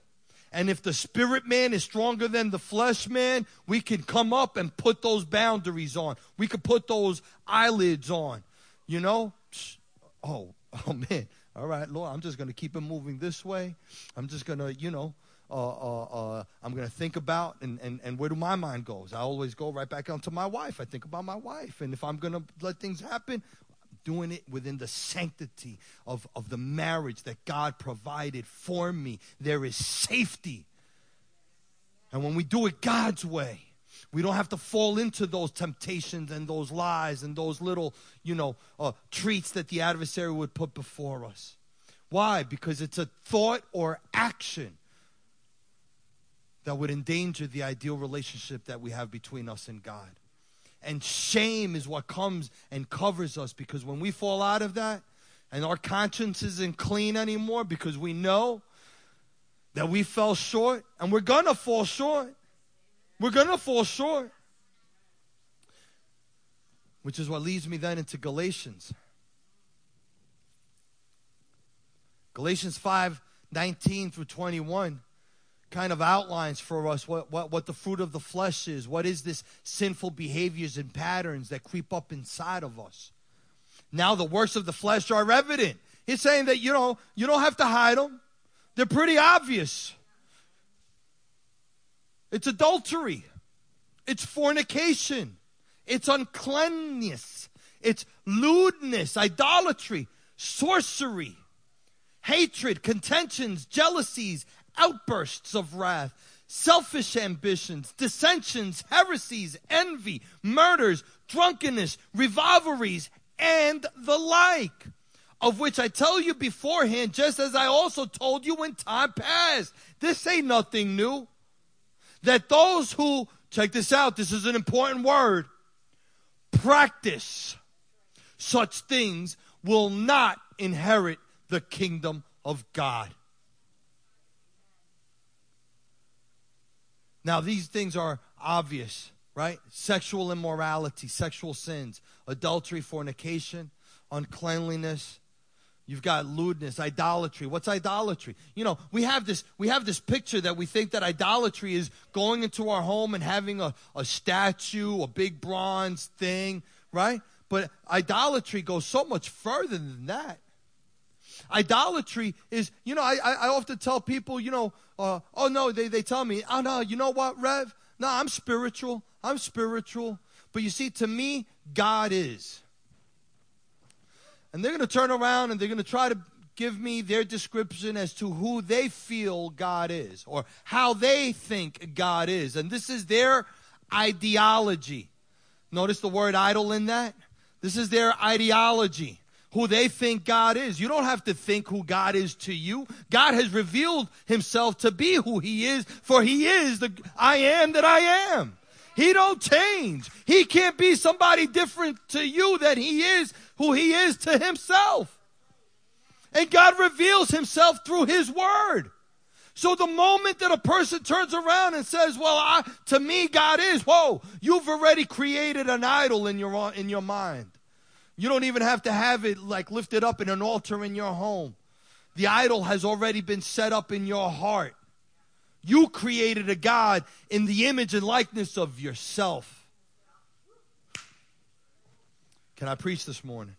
And 0.53 0.69
if 0.69 0.83
the 0.83 0.93
spirit 0.93 1.47
man 1.47 1.73
is 1.73 1.83
stronger 1.83 2.27
than 2.27 2.51
the 2.51 2.59
flesh 2.59 3.09
man, 3.09 3.47
we 3.67 3.81
can 3.81 4.03
come 4.03 4.31
up 4.31 4.55
and 4.55 4.75
put 4.77 5.01
those 5.01 5.25
boundaries 5.25 5.97
on. 5.97 6.15
We 6.37 6.47
can 6.47 6.61
put 6.61 6.87
those 6.87 7.23
eyelids 7.47 8.11
on. 8.11 8.43
You 8.85 8.99
know? 8.99 9.33
Oh, 10.23 10.53
oh 10.87 10.93
man. 10.93 11.27
All 11.55 11.67
right, 11.67 11.89
Lord, 11.89 12.11
I'm 12.11 12.21
just 12.21 12.37
going 12.37 12.47
to 12.47 12.53
keep 12.53 12.75
it 12.75 12.81
moving 12.81 13.17
this 13.17 13.43
way. 13.43 13.75
I'm 14.15 14.27
just 14.27 14.45
going 14.45 14.59
to, 14.59 14.73
you 14.73 14.89
know, 14.89 15.13
uh, 15.49 15.69
uh, 15.69 16.03
uh, 16.03 16.43
I'm 16.63 16.73
going 16.73 16.87
to 16.87 16.93
think 16.93 17.15
about 17.15 17.57
and, 17.61 17.79
and, 17.81 17.99
and 18.03 18.17
where 18.17 18.29
do 18.29 18.35
my 18.35 18.55
mind 18.55 18.85
goes. 18.85 19.13
I 19.13 19.19
always 19.19 19.53
go 19.53 19.71
right 19.71 19.87
back 19.87 20.09
onto 20.09 20.31
my 20.31 20.47
wife. 20.47 20.81
I 20.81 20.85
think 20.85 21.05
about 21.05 21.25
my 21.25 21.35
wife. 21.35 21.81
And 21.81 21.93
if 21.93 22.03
I'm 22.03 22.17
going 22.17 22.33
to 22.33 22.43
let 22.61 22.79
things 22.79 23.01
happen, 23.01 23.43
doing 24.03 24.31
it 24.31 24.43
within 24.49 24.77
the 24.77 24.87
sanctity 24.87 25.77
of, 26.05 26.27
of 26.35 26.49
the 26.49 26.57
marriage 26.57 27.23
that 27.23 27.43
God 27.45 27.79
provided 27.79 28.45
for 28.45 28.91
me. 28.91 29.19
There 29.39 29.65
is 29.65 29.75
safety. 29.75 30.65
And 32.11 32.23
when 32.23 32.35
we 32.35 32.43
do 32.43 32.65
it 32.65 32.81
God's 32.81 33.25
way, 33.25 33.61
we 34.11 34.21
don't 34.21 34.35
have 34.35 34.49
to 34.49 34.57
fall 34.57 34.99
into 34.99 35.25
those 35.25 35.51
temptations 35.51 36.31
and 36.31 36.47
those 36.47 36.71
lies 36.71 37.23
and 37.23 37.35
those 37.35 37.61
little, 37.61 37.93
you 38.23 38.35
know, 38.35 38.55
uh, 38.79 38.91
treats 39.09 39.51
that 39.51 39.69
the 39.69 39.81
adversary 39.81 40.31
would 40.31 40.53
put 40.53 40.73
before 40.73 41.25
us. 41.25 41.55
Why? 42.09 42.43
Because 42.43 42.79
it's 42.79 42.99
a 42.99 43.07
thought 43.25 43.63
or 43.71 43.99
action 44.13 44.77
that 46.65 46.75
would 46.75 46.91
endanger 46.91 47.47
the 47.47 47.63
ideal 47.63 47.97
relationship 47.97 48.65
that 48.65 48.81
we 48.81 48.91
have 48.91 49.09
between 49.09 49.49
us 49.49 49.67
and 49.67 49.81
God. 49.81 50.09
And 50.83 51.03
shame 51.03 51.75
is 51.75 51.87
what 51.87 52.07
comes 52.07 52.51
and 52.71 52.89
covers 52.89 53.37
us 53.37 53.53
because 53.53 53.85
when 53.85 53.99
we 53.99 54.11
fall 54.11 54.41
out 54.41 54.61
of 54.61 54.73
that 54.73 55.01
and 55.51 55.63
our 55.63 55.77
conscience 55.77 56.43
isn't 56.43 56.77
clean 56.77 57.15
anymore 57.15 57.63
because 57.63 57.97
we 57.97 58.13
know 58.13 58.61
that 59.75 59.89
we 59.89 60.03
fell 60.03 60.35
short 60.35 60.83
and 60.99 61.11
we're 61.11 61.21
going 61.21 61.45
to 61.45 61.55
fall 61.55 61.85
short. 61.85 62.33
We're 63.19 63.31
going 63.31 63.47
to 63.47 63.57
fall 63.57 63.83
short. 63.83 64.31
Which 67.03 67.19
is 67.19 67.29
what 67.29 67.41
leads 67.41 67.67
me 67.67 67.77
then 67.77 67.97
into 67.97 68.17
Galatians. 68.17 68.93
Galatians 72.33 72.77
5 72.77 73.21
19 73.51 74.09
through 74.09 74.25
21 74.25 74.99
kind 75.73 75.91
of 75.91 76.01
outlines 76.01 76.59
for 76.59 76.87
us 76.87 77.07
what, 77.07 77.31
what, 77.31 77.51
what 77.51 77.65
the 77.65 77.73
fruit 77.73 77.99
of 77.99 78.11
the 78.11 78.19
flesh 78.19 78.67
is. 78.67 78.87
What 78.87 79.05
is 79.05 79.23
this 79.23 79.43
sinful 79.63 80.11
behaviors 80.11 80.77
and 80.77 80.93
patterns 80.93 81.49
that 81.49 81.63
creep 81.63 81.91
up 81.91 82.13
inside 82.13 82.63
of 82.63 82.79
us? 82.79 83.11
Now 83.91 84.13
the 84.13 84.23
works 84.23 84.55
of 84.55 84.65
the 84.65 84.71
flesh 84.71 85.09
are 85.09 85.29
evident. 85.29 85.79
He's 86.05 86.21
saying 86.21 86.45
that, 86.45 86.59
you 86.59 86.71
know, 86.71 86.99
you 87.15 87.25
don't 87.25 87.41
have 87.41 87.57
to 87.57 87.65
hide 87.65 87.97
them. 87.97 88.21
They're 88.75 88.85
pretty 88.85 89.17
obvious. 89.17 89.93
It's 92.31 92.47
adultery. 92.47 93.25
It's 94.05 94.23
fornication. 94.23 95.37
It's 95.87 96.07
uncleanness. 96.07 97.49
It's 97.81 98.05
lewdness, 98.25 99.17
idolatry, 99.17 100.07
sorcery, 100.37 101.35
hatred, 102.21 102.83
contentions, 102.83 103.65
jealousies, 103.65 104.45
outbursts 104.77 105.55
of 105.55 105.75
wrath, 105.75 106.13
selfish 106.47 107.15
ambitions, 107.15 107.93
dissensions, 107.97 108.83
heresies, 108.89 109.57
envy, 109.69 110.21
murders, 110.41 111.03
drunkenness, 111.27 111.97
rivalries, 112.13 113.09
and 113.39 113.85
the 113.95 114.17
like. 114.17 114.85
Of 115.41 115.59
which 115.59 115.77
I 115.77 115.89
tell 115.89 116.21
you 116.21 116.33
beforehand, 116.33 117.13
just 117.13 117.37
as 117.37 117.53
I 117.53 117.65
also 117.65 118.05
told 118.05 118.45
you 118.45 118.55
when 118.55 118.75
time 118.75 119.11
passed. 119.11 119.73
This 119.99 120.25
ain't 120.25 120.47
nothing 120.47 120.95
new. 120.95 121.27
That 122.21 122.47
those 122.47 122.93
who, 122.93 123.27
check 123.49 123.73
this 123.73 123.91
out, 123.91 124.15
this 124.15 124.31
is 124.31 124.45
an 124.45 124.55
important 124.55 125.03
word, 125.03 125.47
practice 126.51 127.57
such 128.37 128.81
things 128.81 129.37
will 129.63 129.89
not 129.89 130.39
inherit 130.57 131.19
the 131.49 131.61
kingdom 131.61 132.23
of 132.45 132.63
God. 132.73 133.13
Now, 137.23 137.41
these 137.41 137.67
things 137.67 137.95
are 137.95 138.19
obvious, 138.41 139.11
right? 139.35 139.59
Sexual 139.69 140.31
immorality, 140.31 141.07
sexual 141.07 141.53
sins, 141.53 142.01
adultery, 142.27 142.81
fornication, 142.81 143.71
uncleanliness. 144.11 145.19
You've 145.85 146.01
got 146.01 146.25
lewdness, 146.25 146.79
idolatry. 146.79 147.45
What's 147.45 147.67
idolatry? 147.67 148.35
You 148.55 148.63
know, 148.63 148.77
we 148.91 149.03
have 149.03 149.25
this 149.25 149.43
we 149.57 149.67
have 149.67 149.85
this 149.85 149.99
picture 149.99 150.39
that 150.39 150.55
we 150.55 150.65
think 150.65 150.91
that 150.91 151.03
idolatry 151.03 151.75
is 151.75 151.91
going 152.13 152.43
into 152.43 152.69
our 152.69 152.81
home 152.81 153.13
and 153.13 153.23
having 153.23 153.59
a, 153.59 153.73
a 153.95 154.05
statue, 154.05 155.01
a 155.01 155.07
big 155.07 155.41
bronze 155.41 156.05
thing, 156.17 156.63
right? 156.93 157.21
But 157.49 157.69
idolatry 157.89 158.61
goes 158.61 158.85
so 158.85 159.03
much 159.03 159.29
further 159.29 159.77
than 159.77 160.05
that. 160.05 160.39
Idolatry 161.53 162.35
is, 162.49 162.71
you 162.83 162.95
know, 162.95 163.01
I, 163.01 163.17
I 163.23 163.47
often 163.47 163.77
tell 163.77 164.01
people, 164.01 164.39
you 164.39 164.51
know, 164.51 164.73
uh, 164.97 165.19
oh 165.35 165.47
no, 165.47 165.71
they, 165.71 165.87
they 165.87 166.01
tell 166.01 166.25
me, 166.25 166.43
oh 166.49 166.61
no, 166.61 166.79
you 166.79 166.95
know 166.95 167.11
what, 167.11 167.39
Rev? 167.39 167.73
No, 167.99 168.07
I'm 168.07 168.27
spiritual. 168.27 169.03
I'm 169.23 169.37
spiritual. 169.37 170.19
But 170.51 170.63
you 170.63 170.69
see, 170.69 170.89
to 170.91 171.07
me, 171.07 171.45
God 171.73 172.11
is. 172.11 172.61
And 174.51 174.63
they're 174.63 174.71
going 174.71 174.87
to 174.87 174.87
turn 174.87 175.11
around 175.11 175.51
and 175.51 175.59
they're 175.59 175.67
going 175.67 175.77
to 175.77 175.83
try 175.83 176.09
to 176.09 176.17
give 176.55 176.79
me 176.79 177.01
their 177.01 177.23
description 177.23 177.97
as 177.97 178.13
to 178.15 178.31
who 178.31 178.61
they 178.61 178.89
feel 178.89 179.49
God 179.49 179.89
is 179.91 180.23
or 180.27 180.45
how 180.63 180.93
they 180.93 181.31
think 181.31 181.95
God 181.95 182.29
is. 182.29 182.55
And 182.55 182.69
this 182.69 182.89
is 182.89 183.07
their 183.07 183.45
ideology. 183.93 185.09
Notice 185.71 185.99
the 185.99 186.07
word 186.07 186.35
idol 186.35 186.71
in 186.71 186.85
that? 186.87 187.15
This 187.61 187.77
is 187.77 187.89
their 187.89 188.13
ideology 188.21 189.19
who 189.53 189.67
they 189.67 189.87
think 189.87 190.25
God 190.25 190.57
is. 190.57 190.79
You 190.79 190.87
don't 190.87 191.03
have 191.03 191.23
to 191.25 191.33
think 191.33 191.67
who 191.67 191.83
God 191.83 192.15
is 192.15 192.35
to 192.35 192.53
you. 192.53 192.87
God 193.09 193.33
has 193.35 193.49
revealed 193.49 194.09
himself 194.25 194.79
to 194.79 194.91
be 194.91 195.15
who 195.15 195.39
he 195.39 195.65
is, 195.65 195.85
for 195.85 196.23
he 196.23 196.45
is 196.45 196.79
the 196.79 196.91
I 197.17 197.37
am 197.37 197.73
that 197.73 197.85
I 197.85 197.99
am. 197.99 198.57
He 198.95 199.13
don't 199.13 199.41
change. 199.41 200.09
He 200.25 200.45
can't 200.45 200.77
be 200.77 200.95
somebody 200.95 201.47
different 201.47 201.97
to 202.09 202.27
you 202.27 202.57
than 202.57 202.77
he 202.77 203.01
is 203.01 203.33
who 203.57 203.73
he 203.73 203.93
is 203.93 204.17
to 204.17 204.37
himself. 204.37 205.17
And 206.33 206.49
God 206.49 206.79
reveals 206.79 207.29
himself 207.29 207.85
through 207.85 208.05
his 208.05 208.31
word. 208.31 208.89
So 209.55 209.75
the 209.75 209.87
moment 209.87 210.39
that 210.39 210.51
a 210.51 210.57
person 210.57 211.03
turns 211.03 211.33
around 211.33 211.75
and 211.75 211.85
says, 211.85 212.17
well, 212.17 212.37
I, 212.37 212.63
to 212.87 212.99
me, 212.99 213.27
God 213.27 213.59
is, 213.59 213.83
whoa, 213.85 214.21
you've 214.41 214.67
already 214.67 215.05
created 215.05 215.69
an 215.69 215.83
idol 215.83 216.25
in 216.25 216.39
your, 216.39 216.73
in 216.73 216.89
your 216.89 217.03
mind. 217.03 217.51
You 218.15 218.29
don't 218.29 218.43
even 218.43 218.61
have 218.61 218.83
to 218.83 218.91
have 218.91 219.25
it 219.25 219.39
like 219.39 219.71
lifted 219.71 220.03
up 220.03 220.21
in 220.21 220.29
an 220.29 220.41
altar 220.41 220.83
in 220.83 220.95
your 220.95 221.13
home. 221.13 221.55
The 222.15 222.27
idol 222.27 222.63
has 222.63 222.85
already 222.85 223.21
been 223.21 223.41
set 223.41 223.73
up 223.73 223.91
in 223.91 224.05
your 224.05 224.29
heart. 224.29 224.75
You 225.63 225.87
created 225.87 226.49
a 226.49 226.55
God 226.55 227.03
in 227.29 227.45
the 227.45 227.65
image 227.65 227.93
and 227.93 228.03
likeness 228.03 228.57
of 228.57 228.79
yourself. 228.79 229.65
Can 232.57 232.67
I 232.67 232.75
preach 232.75 233.05
this 233.05 233.23
morning? 233.23 233.55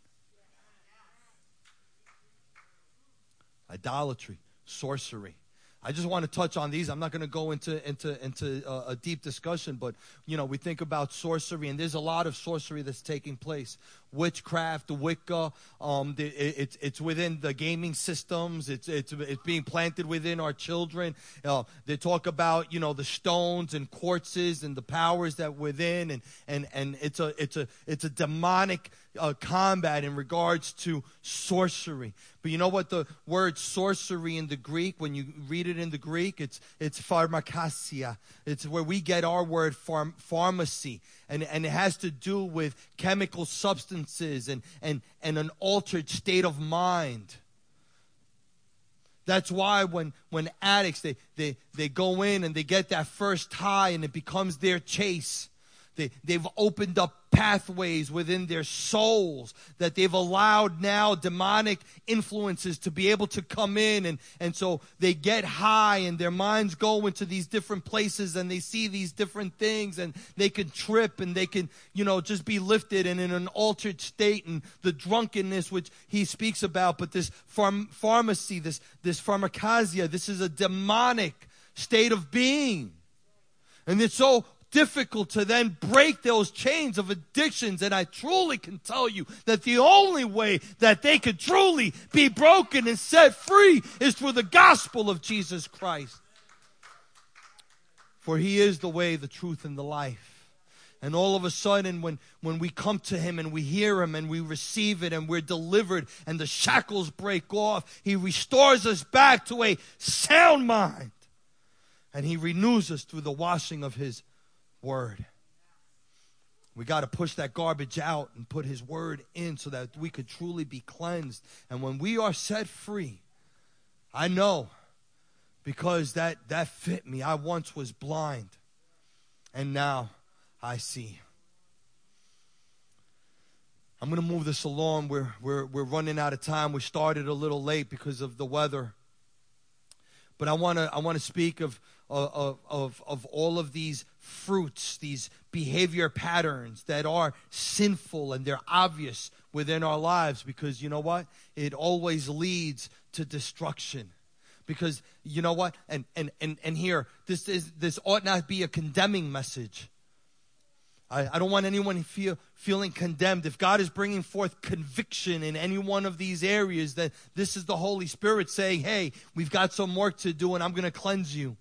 Idolatry, 3.70 4.38
sorcery. 4.66 5.34
I 5.82 5.92
just 5.92 6.06
want 6.06 6.24
to 6.24 6.30
touch 6.30 6.56
on 6.56 6.70
these. 6.70 6.88
I'm 6.88 6.98
not 6.98 7.12
going 7.12 7.20
to 7.20 7.26
go 7.26 7.50
into 7.50 7.86
into 7.86 8.22
into 8.24 8.62
a, 8.66 8.92
a 8.92 8.96
deep 8.96 9.20
discussion, 9.20 9.76
but 9.76 9.94
you 10.24 10.38
know, 10.38 10.46
we 10.46 10.56
think 10.56 10.80
about 10.80 11.12
sorcery, 11.12 11.68
and 11.68 11.78
there's 11.78 11.92
a 11.92 12.00
lot 12.00 12.26
of 12.26 12.36
sorcery 12.36 12.80
that's 12.80 13.02
taking 13.02 13.36
place. 13.36 13.76
Witchcraft, 14.14 14.90
Wicca, 14.90 15.52
um, 15.80 16.14
the, 16.16 16.26
it, 16.26 16.54
it's 16.58 16.78
it's 16.80 17.00
within 17.00 17.40
the 17.40 17.52
gaming 17.52 17.94
systems. 17.94 18.68
It's 18.68 18.88
it's 18.88 19.12
it's 19.12 19.42
being 19.42 19.62
planted 19.62 20.06
within 20.06 20.40
our 20.40 20.52
children. 20.52 21.14
Uh, 21.44 21.64
they 21.86 21.96
talk 21.96 22.26
about 22.26 22.72
you 22.72 22.80
know 22.80 22.92
the 22.92 23.04
stones 23.04 23.74
and 23.74 23.90
quartzes 23.90 24.62
and 24.62 24.76
the 24.76 24.82
powers 24.82 25.36
that 25.36 25.56
within, 25.56 26.10
and 26.10 26.22
and 26.46 26.66
and 26.72 26.96
it's 27.00 27.20
a 27.20 27.34
it's 27.38 27.56
a 27.56 27.66
it's 27.86 28.04
a 28.04 28.10
demonic 28.10 28.90
uh, 29.18 29.34
combat 29.40 30.04
in 30.04 30.16
regards 30.16 30.72
to 30.72 31.02
sorcery. 31.22 32.14
But 32.42 32.50
you 32.50 32.58
know 32.58 32.68
what 32.68 32.90
the 32.90 33.06
word 33.26 33.56
sorcery 33.56 34.36
in 34.36 34.48
the 34.48 34.56
Greek, 34.56 34.96
when 34.98 35.14
you 35.14 35.26
read 35.48 35.66
it 35.66 35.78
in 35.78 35.90
the 35.90 35.98
Greek, 35.98 36.40
it's, 36.40 36.60
it's 36.78 37.00
pharmakasia. 37.00 38.18
It's 38.44 38.66
where 38.66 38.82
we 38.82 39.00
get 39.00 39.24
our 39.24 39.42
word 39.42 39.74
pharm, 39.74 40.12
pharmacy. 40.18 41.00
And, 41.28 41.42
and 41.44 41.64
it 41.64 41.70
has 41.70 41.96
to 41.98 42.10
do 42.10 42.44
with 42.44 42.76
chemical 42.98 43.46
substances 43.46 44.03
and, 44.48 44.62
and, 44.82 45.02
and 45.22 45.38
an 45.38 45.50
altered 45.60 46.08
state 46.08 46.44
of 46.44 46.60
mind. 46.60 47.36
That's 49.26 49.50
why 49.50 49.84
when, 49.84 50.12
when 50.30 50.50
addicts, 50.60 51.00
they, 51.00 51.16
they, 51.36 51.56
they 51.74 51.88
go 51.88 52.22
in 52.22 52.44
and 52.44 52.54
they 52.54 52.62
get 52.62 52.90
that 52.90 53.06
first 53.06 53.52
high 53.54 53.90
and 53.90 54.04
it 54.04 54.12
becomes 54.12 54.58
their 54.58 54.78
chase. 54.78 55.48
They, 55.96 56.10
they've 56.24 56.46
opened 56.56 56.98
up 56.98 57.24
pathways 57.30 58.10
within 58.10 58.46
their 58.46 58.62
souls 58.62 59.54
that 59.78 59.94
they've 59.94 60.12
allowed 60.12 60.80
now 60.80 61.14
demonic 61.14 61.80
influences 62.06 62.78
to 62.78 62.90
be 62.90 63.10
able 63.10 63.26
to 63.26 63.42
come 63.42 63.76
in. 63.76 64.06
And, 64.06 64.18
and 64.40 64.54
so 64.54 64.80
they 65.00 65.14
get 65.14 65.44
high 65.44 65.98
and 65.98 66.18
their 66.18 66.30
minds 66.30 66.74
go 66.74 67.06
into 67.06 67.24
these 67.24 67.46
different 67.46 67.84
places 67.84 68.36
and 68.36 68.50
they 68.50 68.60
see 68.60 68.86
these 68.86 69.12
different 69.12 69.54
things 69.54 69.98
and 69.98 70.14
they 70.36 70.48
can 70.48 70.70
trip 70.70 71.20
and 71.20 71.34
they 71.34 71.46
can 71.46 71.68
you 71.92 72.04
know 72.04 72.20
just 72.20 72.44
be 72.44 72.58
lifted 72.58 73.06
and 73.06 73.20
in 73.20 73.32
an 73.32 73.48
altered 73.48 74.00
state 74.00 74.46
and 74.46 74.62
the 74.82 74.92
drunkenness 74.92 75.72
which 75.72 75.90
he 76.06 76.24
speaks 76.24 76.62
about. 76.62 76.98
But 76.98 77.12
this 77.12 77.30
pharm- 77.54 77.90
pharmacy 77.90 78.60
this 78.60 78.80
this 79.02 79.20
pharmacasia 79.20 80.08
this 80.08 80.28
is 80.28 80.40
a 80.40 80.48
demonic 80.48 81.48
state 81.74 82.12
of 82.12 82.30
being. 82.30 82.92
And 83.86 84.00
it's 84.00 84.14
so 84.14 84.44
difficult 84.74 85.30
to 85.30 85.44
then 85.44 85.76
break 85.80 86.22
those 86.22 86.50
chains 86.50 86.98
of 86.98 87.08
addictions. 87.08 87.80
And 87.80 87.94
I 87.94 88.02
truly 88.02 88.58
can 88.58 88.78
tell 88.78 89.08
you 89.08 89.24
that 89.46 89.62
the 89.62 89.78
only 89.78 90.24
way 90.24 90.58
that 90.80 91.00
they 91.00 91.20
could 91.20 91.38
truly 91.38 91.94
be 92.12 92.28
broken 92.28 92.88
and 92.88 92.98
set 92.98 93.36
free 93.36 93.82
is 94.00 94.16
through 94.16 94.32
the 94.32 94.42
gospel 94.42 95.08
of 95.08 95.22
Jesus 95.22 95.68
Christ. 95.68 96.16
For 98.18 98.36
he 98.36 98.58
is 98.58 98.80
the 98.80 98.88
way, 98.88 99.14
the 99.14 99.28
truth, 99.28 99.64
and 99.64 99.78
the 99.78 99.84
life. 99.84 100.48
And 101.00 101.14
all 101.14 101.36
of 101.36 101.44
a 101.44 101.50
sudden, 101.50 102.02
when, 102.02 102.18
when 102.40 102.58
we 102.58 102.70
come 102.70 102.98
to 103.00 103.18
Him 103.18 103.38
and 103.38 103.52
we 103.52 103.60
hear 103.60 104.02
Him 104.02 104.14
and 104.14 104.26
we 104.26 104.40
receive 104.40 105.02
it 105.02 105.12
and 105.12 105.28
we're 105.28 105.42
delivered 105.42 106.06
and 106.26 106.40
the 106.40 106.46
shackles 106.46 107.10
break 107.10 107.52
off, 107.52 108.00
He 108.02 108.16
restores 108.16 108.86
us 108.86 109.04
back 109.04 109.44
to 109.46 109.62
a 109.62 109.76
sound 109.98 110.66
mind. 110.66 111.10
And 112.14 112.24
He 112.24 112.38
renews 112.38 112.90
us 112.90 113.04
through 113.04 113.20
the 113.20 113.30
washing 113.30 113.84
of 113.84 113.96
His 113.96 114.22
word. 114.84 115.24
We 116.76 116.84
got 116.84 117.00
to 117.00 117.06
push 117.06 117.34
that 117.34 117.54
garbage 117.54 117.98
out 117.98 118.30
and 118.36 118.48
put 118.48 118.64
his 118.66 118.82
word 118.82 119.24
in 119.34 119.56
so 119.56 119.70
that 119.70 119.96
we 119.96 120.10
could 120.10 120.28
truly 120.28 120.64
be 120.64 120.80
cleansed. 120.80 121.44
And 121.70 121.82
when 121.82 121.98
we 121.98 122.18
are 122.18 122.32
set 122.32 122.68
free, 122.68 123.20
I 124.12 124.28
know 124.28 124.68
because 125.62 126.12
that, 126.12 126.36
that 126.48 126.68
fit 126.68 127.06
me. 127.06 127.22
I 127.22 127.34
once 127.34 127.74
was 127.74 127.92
blind 127.92 128.50
and 129.54 129.72
now 129.72 130.10
I 130.62 130.76
see. 130.76 131.20
I'm 134.02 134.10
going 134.10 134.20
to 134.20 134.26
move 134.26 134.44
this 134.44 134.64
along. 134.64 135.08
We're, 135.08 135.32
we're, 135.40 135.64
we're 135.64 135.84
running 135.84 136.18
out 136.18 136.32
of 136.32 136.42
time. 136.42 136.72
We 136.72 136.80
started 136.80 137.26
a 137.26 137.32
little 137.32 137.62
late 137.62 137.88
because 137.88 138.20
of 138.20 138.36
the 138.36 138.44
weather. 138.44 138.92
But 140.36 140.48
I 140.48 140.52
want 140.52 140.78
to 140.78 140.90
I 140.92 140.98
want 140.98 141.16
to 141.16 141.24
speak 141.24 141.60
of, 141.60 141.80
of, 142.10 142.58
of, 142.68 143.02
of 143.06 143.24
all 143.26 143.58
of 143.58 143.72
these 143.72 144.04
fruits, 144.24 144.96
these 144.96 145.30
behavior 145.52 146.08
patterns 146.08 146.82
that 146.84 147.06
are 147.06 147.34
sinful 147.50 148.32
and 148.32 148.44
they're 148.44 148.58
obvious 148.66 149.30
within 149.52 149.82
our 149.82 149.98
lives 149.98 150.42
because 150.42 150.82
you 150.82 150.88
know 150.88 151.00
what? 151.00 151.26
It 151.54 151.74
always 151.74 152.28
leads 152.28 152.88
to 153.12 153.24
destruction. 153.24 154.10
Because 154.66 155.02
you 155.22 155.42
know 155.42 155.52
what? 155.52 155.74
And 155.88 156.06
and 156.16 156.30
and, 156.40 156.58
and 156.64 156.76
here, 156.76 157.06
this 157.26 157.48
is 157.48 157.70
this 157.72 157.98
ought 158.04 158.24
not 158.24 158.48
be 158.48 158.62
a 158.62 158.68
condemning 158.68 159.30
message. 159.30 159.90
I, 161.10 161.28
I 161.34 161.38
don't 161.38 161.50
want 161.50 161.66
anyone 161.66 162.02
feel, 162.02 162.38
feeling 162.54 162.90
condemned. 162.90 163.44
If 163.44 163.58
God 163.58 163.80
is 163.80 163.90
bringing 163.90 164.22
forth 164.22 164.62
conviction 164.62 165.42
in 165.42 165.54
any 165.54 165.78
one 165.78 166.06
of 166.06 166.16
these 166.18 166.42
areas, 166.42 166.94
that 166.94 167.12
this 167.34 167.56
is 167.56 167.66
the 167.66 167.76
Holy 167.76 168.06
Spirit 168.06 168.48
saying, 168.48 168.80
hey, 168.80 169.12
we've 169.34 169.50
got 169.50 169.72
some 169.72 169.94
work 169.94 170.16
to 170.18 170.32
do 170.32 170.54
and 170.54 170.64
I'm 170.64 170.72
going 170.72 170.84
to 170.84 170.90
cleanse 170.90 171.36
you. 171.36 171.56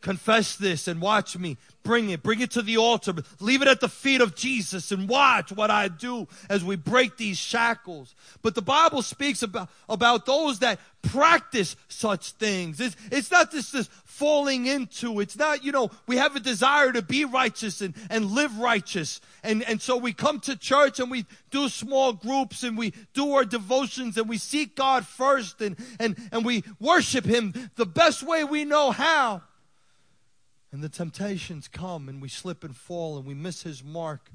Confess 0.00 0.56
this 0.56 0.88
and 0.88 1.00
watch 1.00 1.36
me. 1.36 1.58
Bring 1.82 2.10
it. 2.10 2.22
Bring 2.22 2.40
it 2.40 2.50
to 2.52 2.62
the 2.62 2.78
altar. 2.78 3.14
Leave 3.38 3.60
it 3.60 3.68
at 3.68 3.80
the 3.80 3.88
feet 3.88 4.22
of 4.22 4.34
Jesus 4.34 4.92
and 4.92 5.08
watch 5.08 5.52
what 5.52 5.70
I 5.70 5.88
do 5.88 6.26
as 6.48 6.64
we 6.64 6.76
break 6.76 7.18
these 7.18 7.38
shackles. 7.38 8.14
But 8.40 8.54
the 8.54 8.62
Bible 8.62 9.02
speaks 9.02 9.42
about, 9.42 9.68
about 9.88 10.24
those 10.24 10.60
that 10.60 10.78
practice 11.02 11.76
such 11.88 12.32
things. 12.32 12.80
It's, 12.80 12.96
it's 13.10 13.30
not 13.30 13.50
just 13.50 13.74
this 13.74 13.88
falling 14.04 14.66
into. 14.66 15.20
It's 15.20 15.36
not, 15.36 15.64
you 15.64 15.72
know, 15.72 15.90
we 16.06 16.16
have 16.16 16.34
a 16.34 16.40
desire 16.40 16.92
to 16.92 17.02
be 17.02 17.26
righteous 17.26 17.82
and, 17.82 17.94
and 18.08 18.30
live 18.30 18.58
righteous. 18.58 19.20
And, 19.42 19.62
and 19.64 19.82
so 19.82 19.98
we 19.98 20.14
come 20.14 20.40
to 20.40 20.56
church 20.56 20.98
and 20.98 21.10
we 21.10 21.26
do 21.50 21.68
small 21.68 22.14
groups 22.14 22.62
and 22.62 22.76
we 22.76 22.94
do 23.12 23.34
our 23.34 23.44
devotions 23.44 24.16
and 24.16 24.28
we 24.28 24.38
seek 24.38 24.76
God 24.76 25.06
first 25.06 25.60
and, 25.60 25.76
and, 25.98 26.16
and 26.32 26.44
we 26.44 26.64
worship 26.78 27.24
Him 27.26 27.70
the 27.76 27.86
best 27.86 28.22
way 28.22 28.44
we 28.44 28.64
know 28.64 28.92
how. 28.92 29.42
And 30.72 30.82
the 30.82 30.88
temptations 30.88 31.68
come 31.68 32.08
and 32.08 32.22
we 32.22 32.28
slip 32.28 32.62
and 32.62 32.76
fall 32.76 33.16
and 33.16 33.26
we 33.26 33.34
miss 33.34 33.62
his 33.62 33.82
mark. 33.82 34.30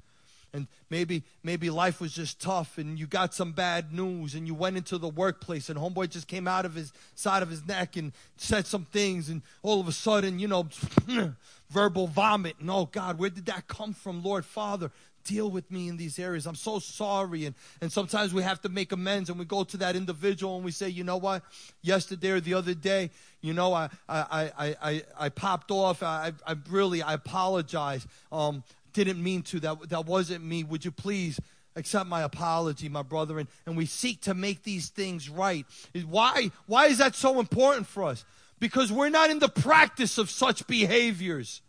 And 0.54 0.68
maybe 0.90 1.24
maybe 1.44 1.70
life 1.70 2.00
was 2.00 2.14
just 2.14 2.40
tough 2.40 2.78
and 2.78 2.98
you 2.98 3.08
got 3.08 3.34
some 3.34 3.52
bad 3.52 3.92
news 3.92 4.36
and 4.36 4.48
you 4.48 4.54
went 4.54 4.78
into 4.78 4.98
the 4.98 5.10
workplace 5.10 5.70
and 5.70 5.78
homeboy 5.78 6.10
just 6.10 6.28
came 6.30 6.48
out 6.48 6.66
of 6.66 6.76
his 6.76 6.94
side 7.14 7.44
of 7.44 7.50
his 7.50 7.66
neck 7.68 7.98
and 7.98 8.14
said 8.38 8.66
some 8.66 8.86
things 8.86 9.28
and 9.28 9.42
all 9.64 9.82
of 9.82 9.88
a 9.90 9.92
sudden, 9.92 10.40
you 10.40 10.48
know, 10.48 10.68
verbal 11.70 12.08
vomit 12.08 12.56
and 12.62 12.72
oh 12.72 12.86
God, 12.86 13.20
where 13.20 13.30
did 13.30 13.48
that 13.48 13.68
come 13.68 13.94
from, 13.94 14.24
Lord 14.24 14.46
Father? 14.46 14.92
Deal 15.26 15.52
with 15.52 15.70
me 15.70 15.90
in 15.90 15.98
these 15.98 16.18
areas. 16.18 16.46
I'm 16.46 16.56
so 16.56 16.80
sorry. 16.80 17.46
And, 17.46 17.56
and 17.82 17.92
sometimes 17.92 18.34
we 18.34 18.44
have 18.44 18.62
to 18.62 18.70
make 18.70 18.92
amends 18.94 19.30
and 19.30 19.38
we 19.38 19.46
go 19.46 19.64
to 19.66 19.78
that 19.78 19.96
individual 19.96 20.56
and 20.56 20.64
we 20.64 20.72
say, 20.72 20.88
you 20.88 21.04
know 21.04 21.18
what? 21.18 21.44
Yesterday 21.82 22.30
or 22.30 22.40
the 22.40 22.54
other 22.54 22.74
day, 22.74 23.10
you 23.42 23.54
know, 23.54 23.74
I, 23.74 23.90
I, 24.08 24.52
I, 24.58 24.76
I, 24.82 25.04
I 25.20 25.30
popped 25.30 25.72
off. 25.72 26.02
I, 26.02 26.32
I 26.48 26.56
really, 26.70 27.02
I 27.02 27.14
apologize. 27.14 28.08
Um, 28.32 28.64
didn't 28.94 29.22
mean 29.22 29.42
to. 29.44 29.60
That, 29.60 29.90
that 29.90 30.06
wasn't 30.06 30.46
me. 30.46 30.64
Would 30.64 30.86
you 30.86 30.92
please 30.92 31.40
accept 31.76 32.08
my 32.08 32.22
apology, 32.22 32.88
my 32.88 33.04
brother? 33.04 33.40
And, 33.40 33.50
and 33.66 33.76
we 33.76 33.86
seek 33.86 34.22
to 34.22 34.34
make 34.34 34.64
these 34.64 34.90
things 34.90 35.30
right. 35.30 35.66
Why, 36.08 36.52
why 36.66 36.88
is 36.88 37.00
that 37.00 37.16
so 37.16 37.40
important 37.40 37.88
for 37.88 38.04
us? 38.04 38.24
Because 38.60 38.92
we're 38.92 39.10
not 39.10 39.30
in 39.30 39.40
the 39.40 39.50
practice 39.50 40.18
of 40.18 40.30
such 40.30 40.66
behaviors. 40.66 41.62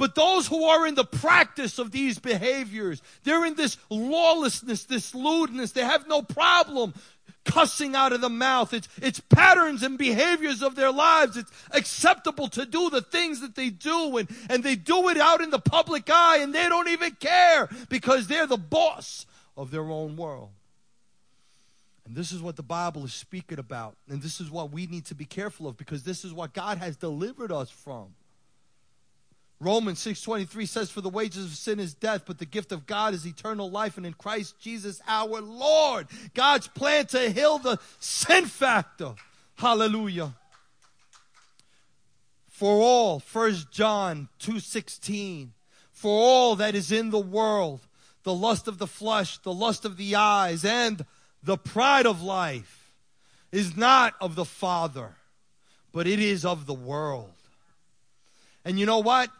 But 0.00 0.14
those 0.14 0.46
who 0.46 0.64
are 0.64 0.86
in 0.86 0.94
the 0.94 1.04
practice 1.04 1.78
of 1.78 1.90
these 1.90 2.18
behaviors, 2.18 3.02
they're 3.22 3.44
in 3.44 3.54
this 3.54 3.76
lawlessness, 3.90 4.84
this 4.84 5.14
lewdness. 5.14 5.72
They 5.72 5.84
have 5.84 6.08
no 6.08 6.22
problem 6.22 6.94
cussing 7.44 7.94
out 7.94 8.14
of 8.14 8.22
the 8.22 8.30
mouth. 8.30 8.72
It's, 8.72 8.88
it's 9.02 9.20
patterns 9.20 9.82
and 9.82 9.98
behaviors 9.98 10.62
of 10.62 10.74
their 10.74 10.90
lives. 10.90 11.36
It's 11.36 11.52
acceptable 11.72 12.48
to 12.48 12.64
do 12.64 12.88
the 12.88 13.02
things 13.02 13.42
that 13.42 13.56
they 13.56 13.68
do 13.68 14.16
and, 14.16 14.26
and 14.48 14.64
they 14.64 14.74
do 14.74 15.10
it 15.10 15.18
out 15.18 15.42
in 15.42 15.50
the 15.50 15.58
public 15.58 16.08
eye 16.08 16.38
and 16.38 16.54
they 16.54 16.70
don't 16.70 16.88
even 16.88 17.10
care 17.16 17.68
because 17.90 18.26
they're 18.26 18.46
the 18.46 18.56
boss 18.56 19.26
of 19.54 19.70
their 19.70 19.84
own 19.84 20.16
world. 20.16 20.48
And 22.06 22.16
this 22.16 22.32
is 22.32 22.40
what 22.40 22.56
the 22.56 22.62
Bible 22.62 23.04
is 23.04 23.12
speaking 23.12 23.58
about. 23.58 23.96
And 24.08 24.22
this 24.22 24.40
is 24.40 24.50
what 24.50 24.72
we 24.72 24.86
need 24.86 25.04
to 25.06 25.14
be 25.14 25.26
careful 25.26 25.68
of 25.68 25.76
because 25.76 26.04
this 26.04 26.24
is 26.24 26.32
what 26.32 26.54
God 26.54 26.78
has 26.78 26.96
delivered 26.96 27.52
us 27.52 27.68
from. 27.68 28.14
Romans 29.60 29.98
6:23 30.00 30.66
says 30.66 30.90
for 30.90 31.02
the 31.02 31.10
wages 31.10 31.44
of 31.44 31.54
sin 31.54 31.78
is 31.78 31.92
death 31.92 32.22
but 32.24 32.38
the 32.38 32.46
gift 32.46 32.72
of 32.72 32.86
God 32.86 33.12
is 33.12 33.26
eternal 33.26 33.70
life 33.70 33.98
and 33.98 34.06
in 34.06 34.14
Christ 34.14 34.58
Jesus 34.58 35.02
our 35.06 35.42
Lord. 35.42 36.08
God's 36.32 36.66
plan 36.66 37.06
to 37.08 37.30
heal 37.30 37.58
the 37.58 37.78
sin 37.98 38.46
factor. 38.46 39.14
Hallelujah. 39.56 40.34
For 42.48 42.80
all, 42.80 43.20
1 43.20 43.70
John 43.70 44.30
2:16, 44.38 45.52
for 45.92 46.10
all 46.10 46.56
that 46.56 46.74
is 46.74 46.90
in 46.90 47.10
the 47.10 47.18
world, 47.18 47.80
the 48.22 48.34
lust 48.34 48.66
of 48.66 48.78
the 48.78 48.86
flesh, 48.86 49.36
the 49.38 49.52
lust 49.52 49.84
of 49.84 49.98
the 49.98 50.14
eyes 50.14 50.64
and 50.64 51.04
the 51.42 51.58
pride 51.58 52.06
of 52.06 52.22
life 52.22 52.94
is 53.52 53.76
not 53.76 54.14
of 54.22 54.36
the 54.36 54.44
Father, 54.46 55.16
but 55.92 56.06
it 56.06 56.18
is 56.18 56.46
of 56.46 56.64
the 56.64 56.74
world. 56.74 57.32
And 58.64 58.78
you 58.78 58.86
know 58.86 58.98
what? 58.98 59.30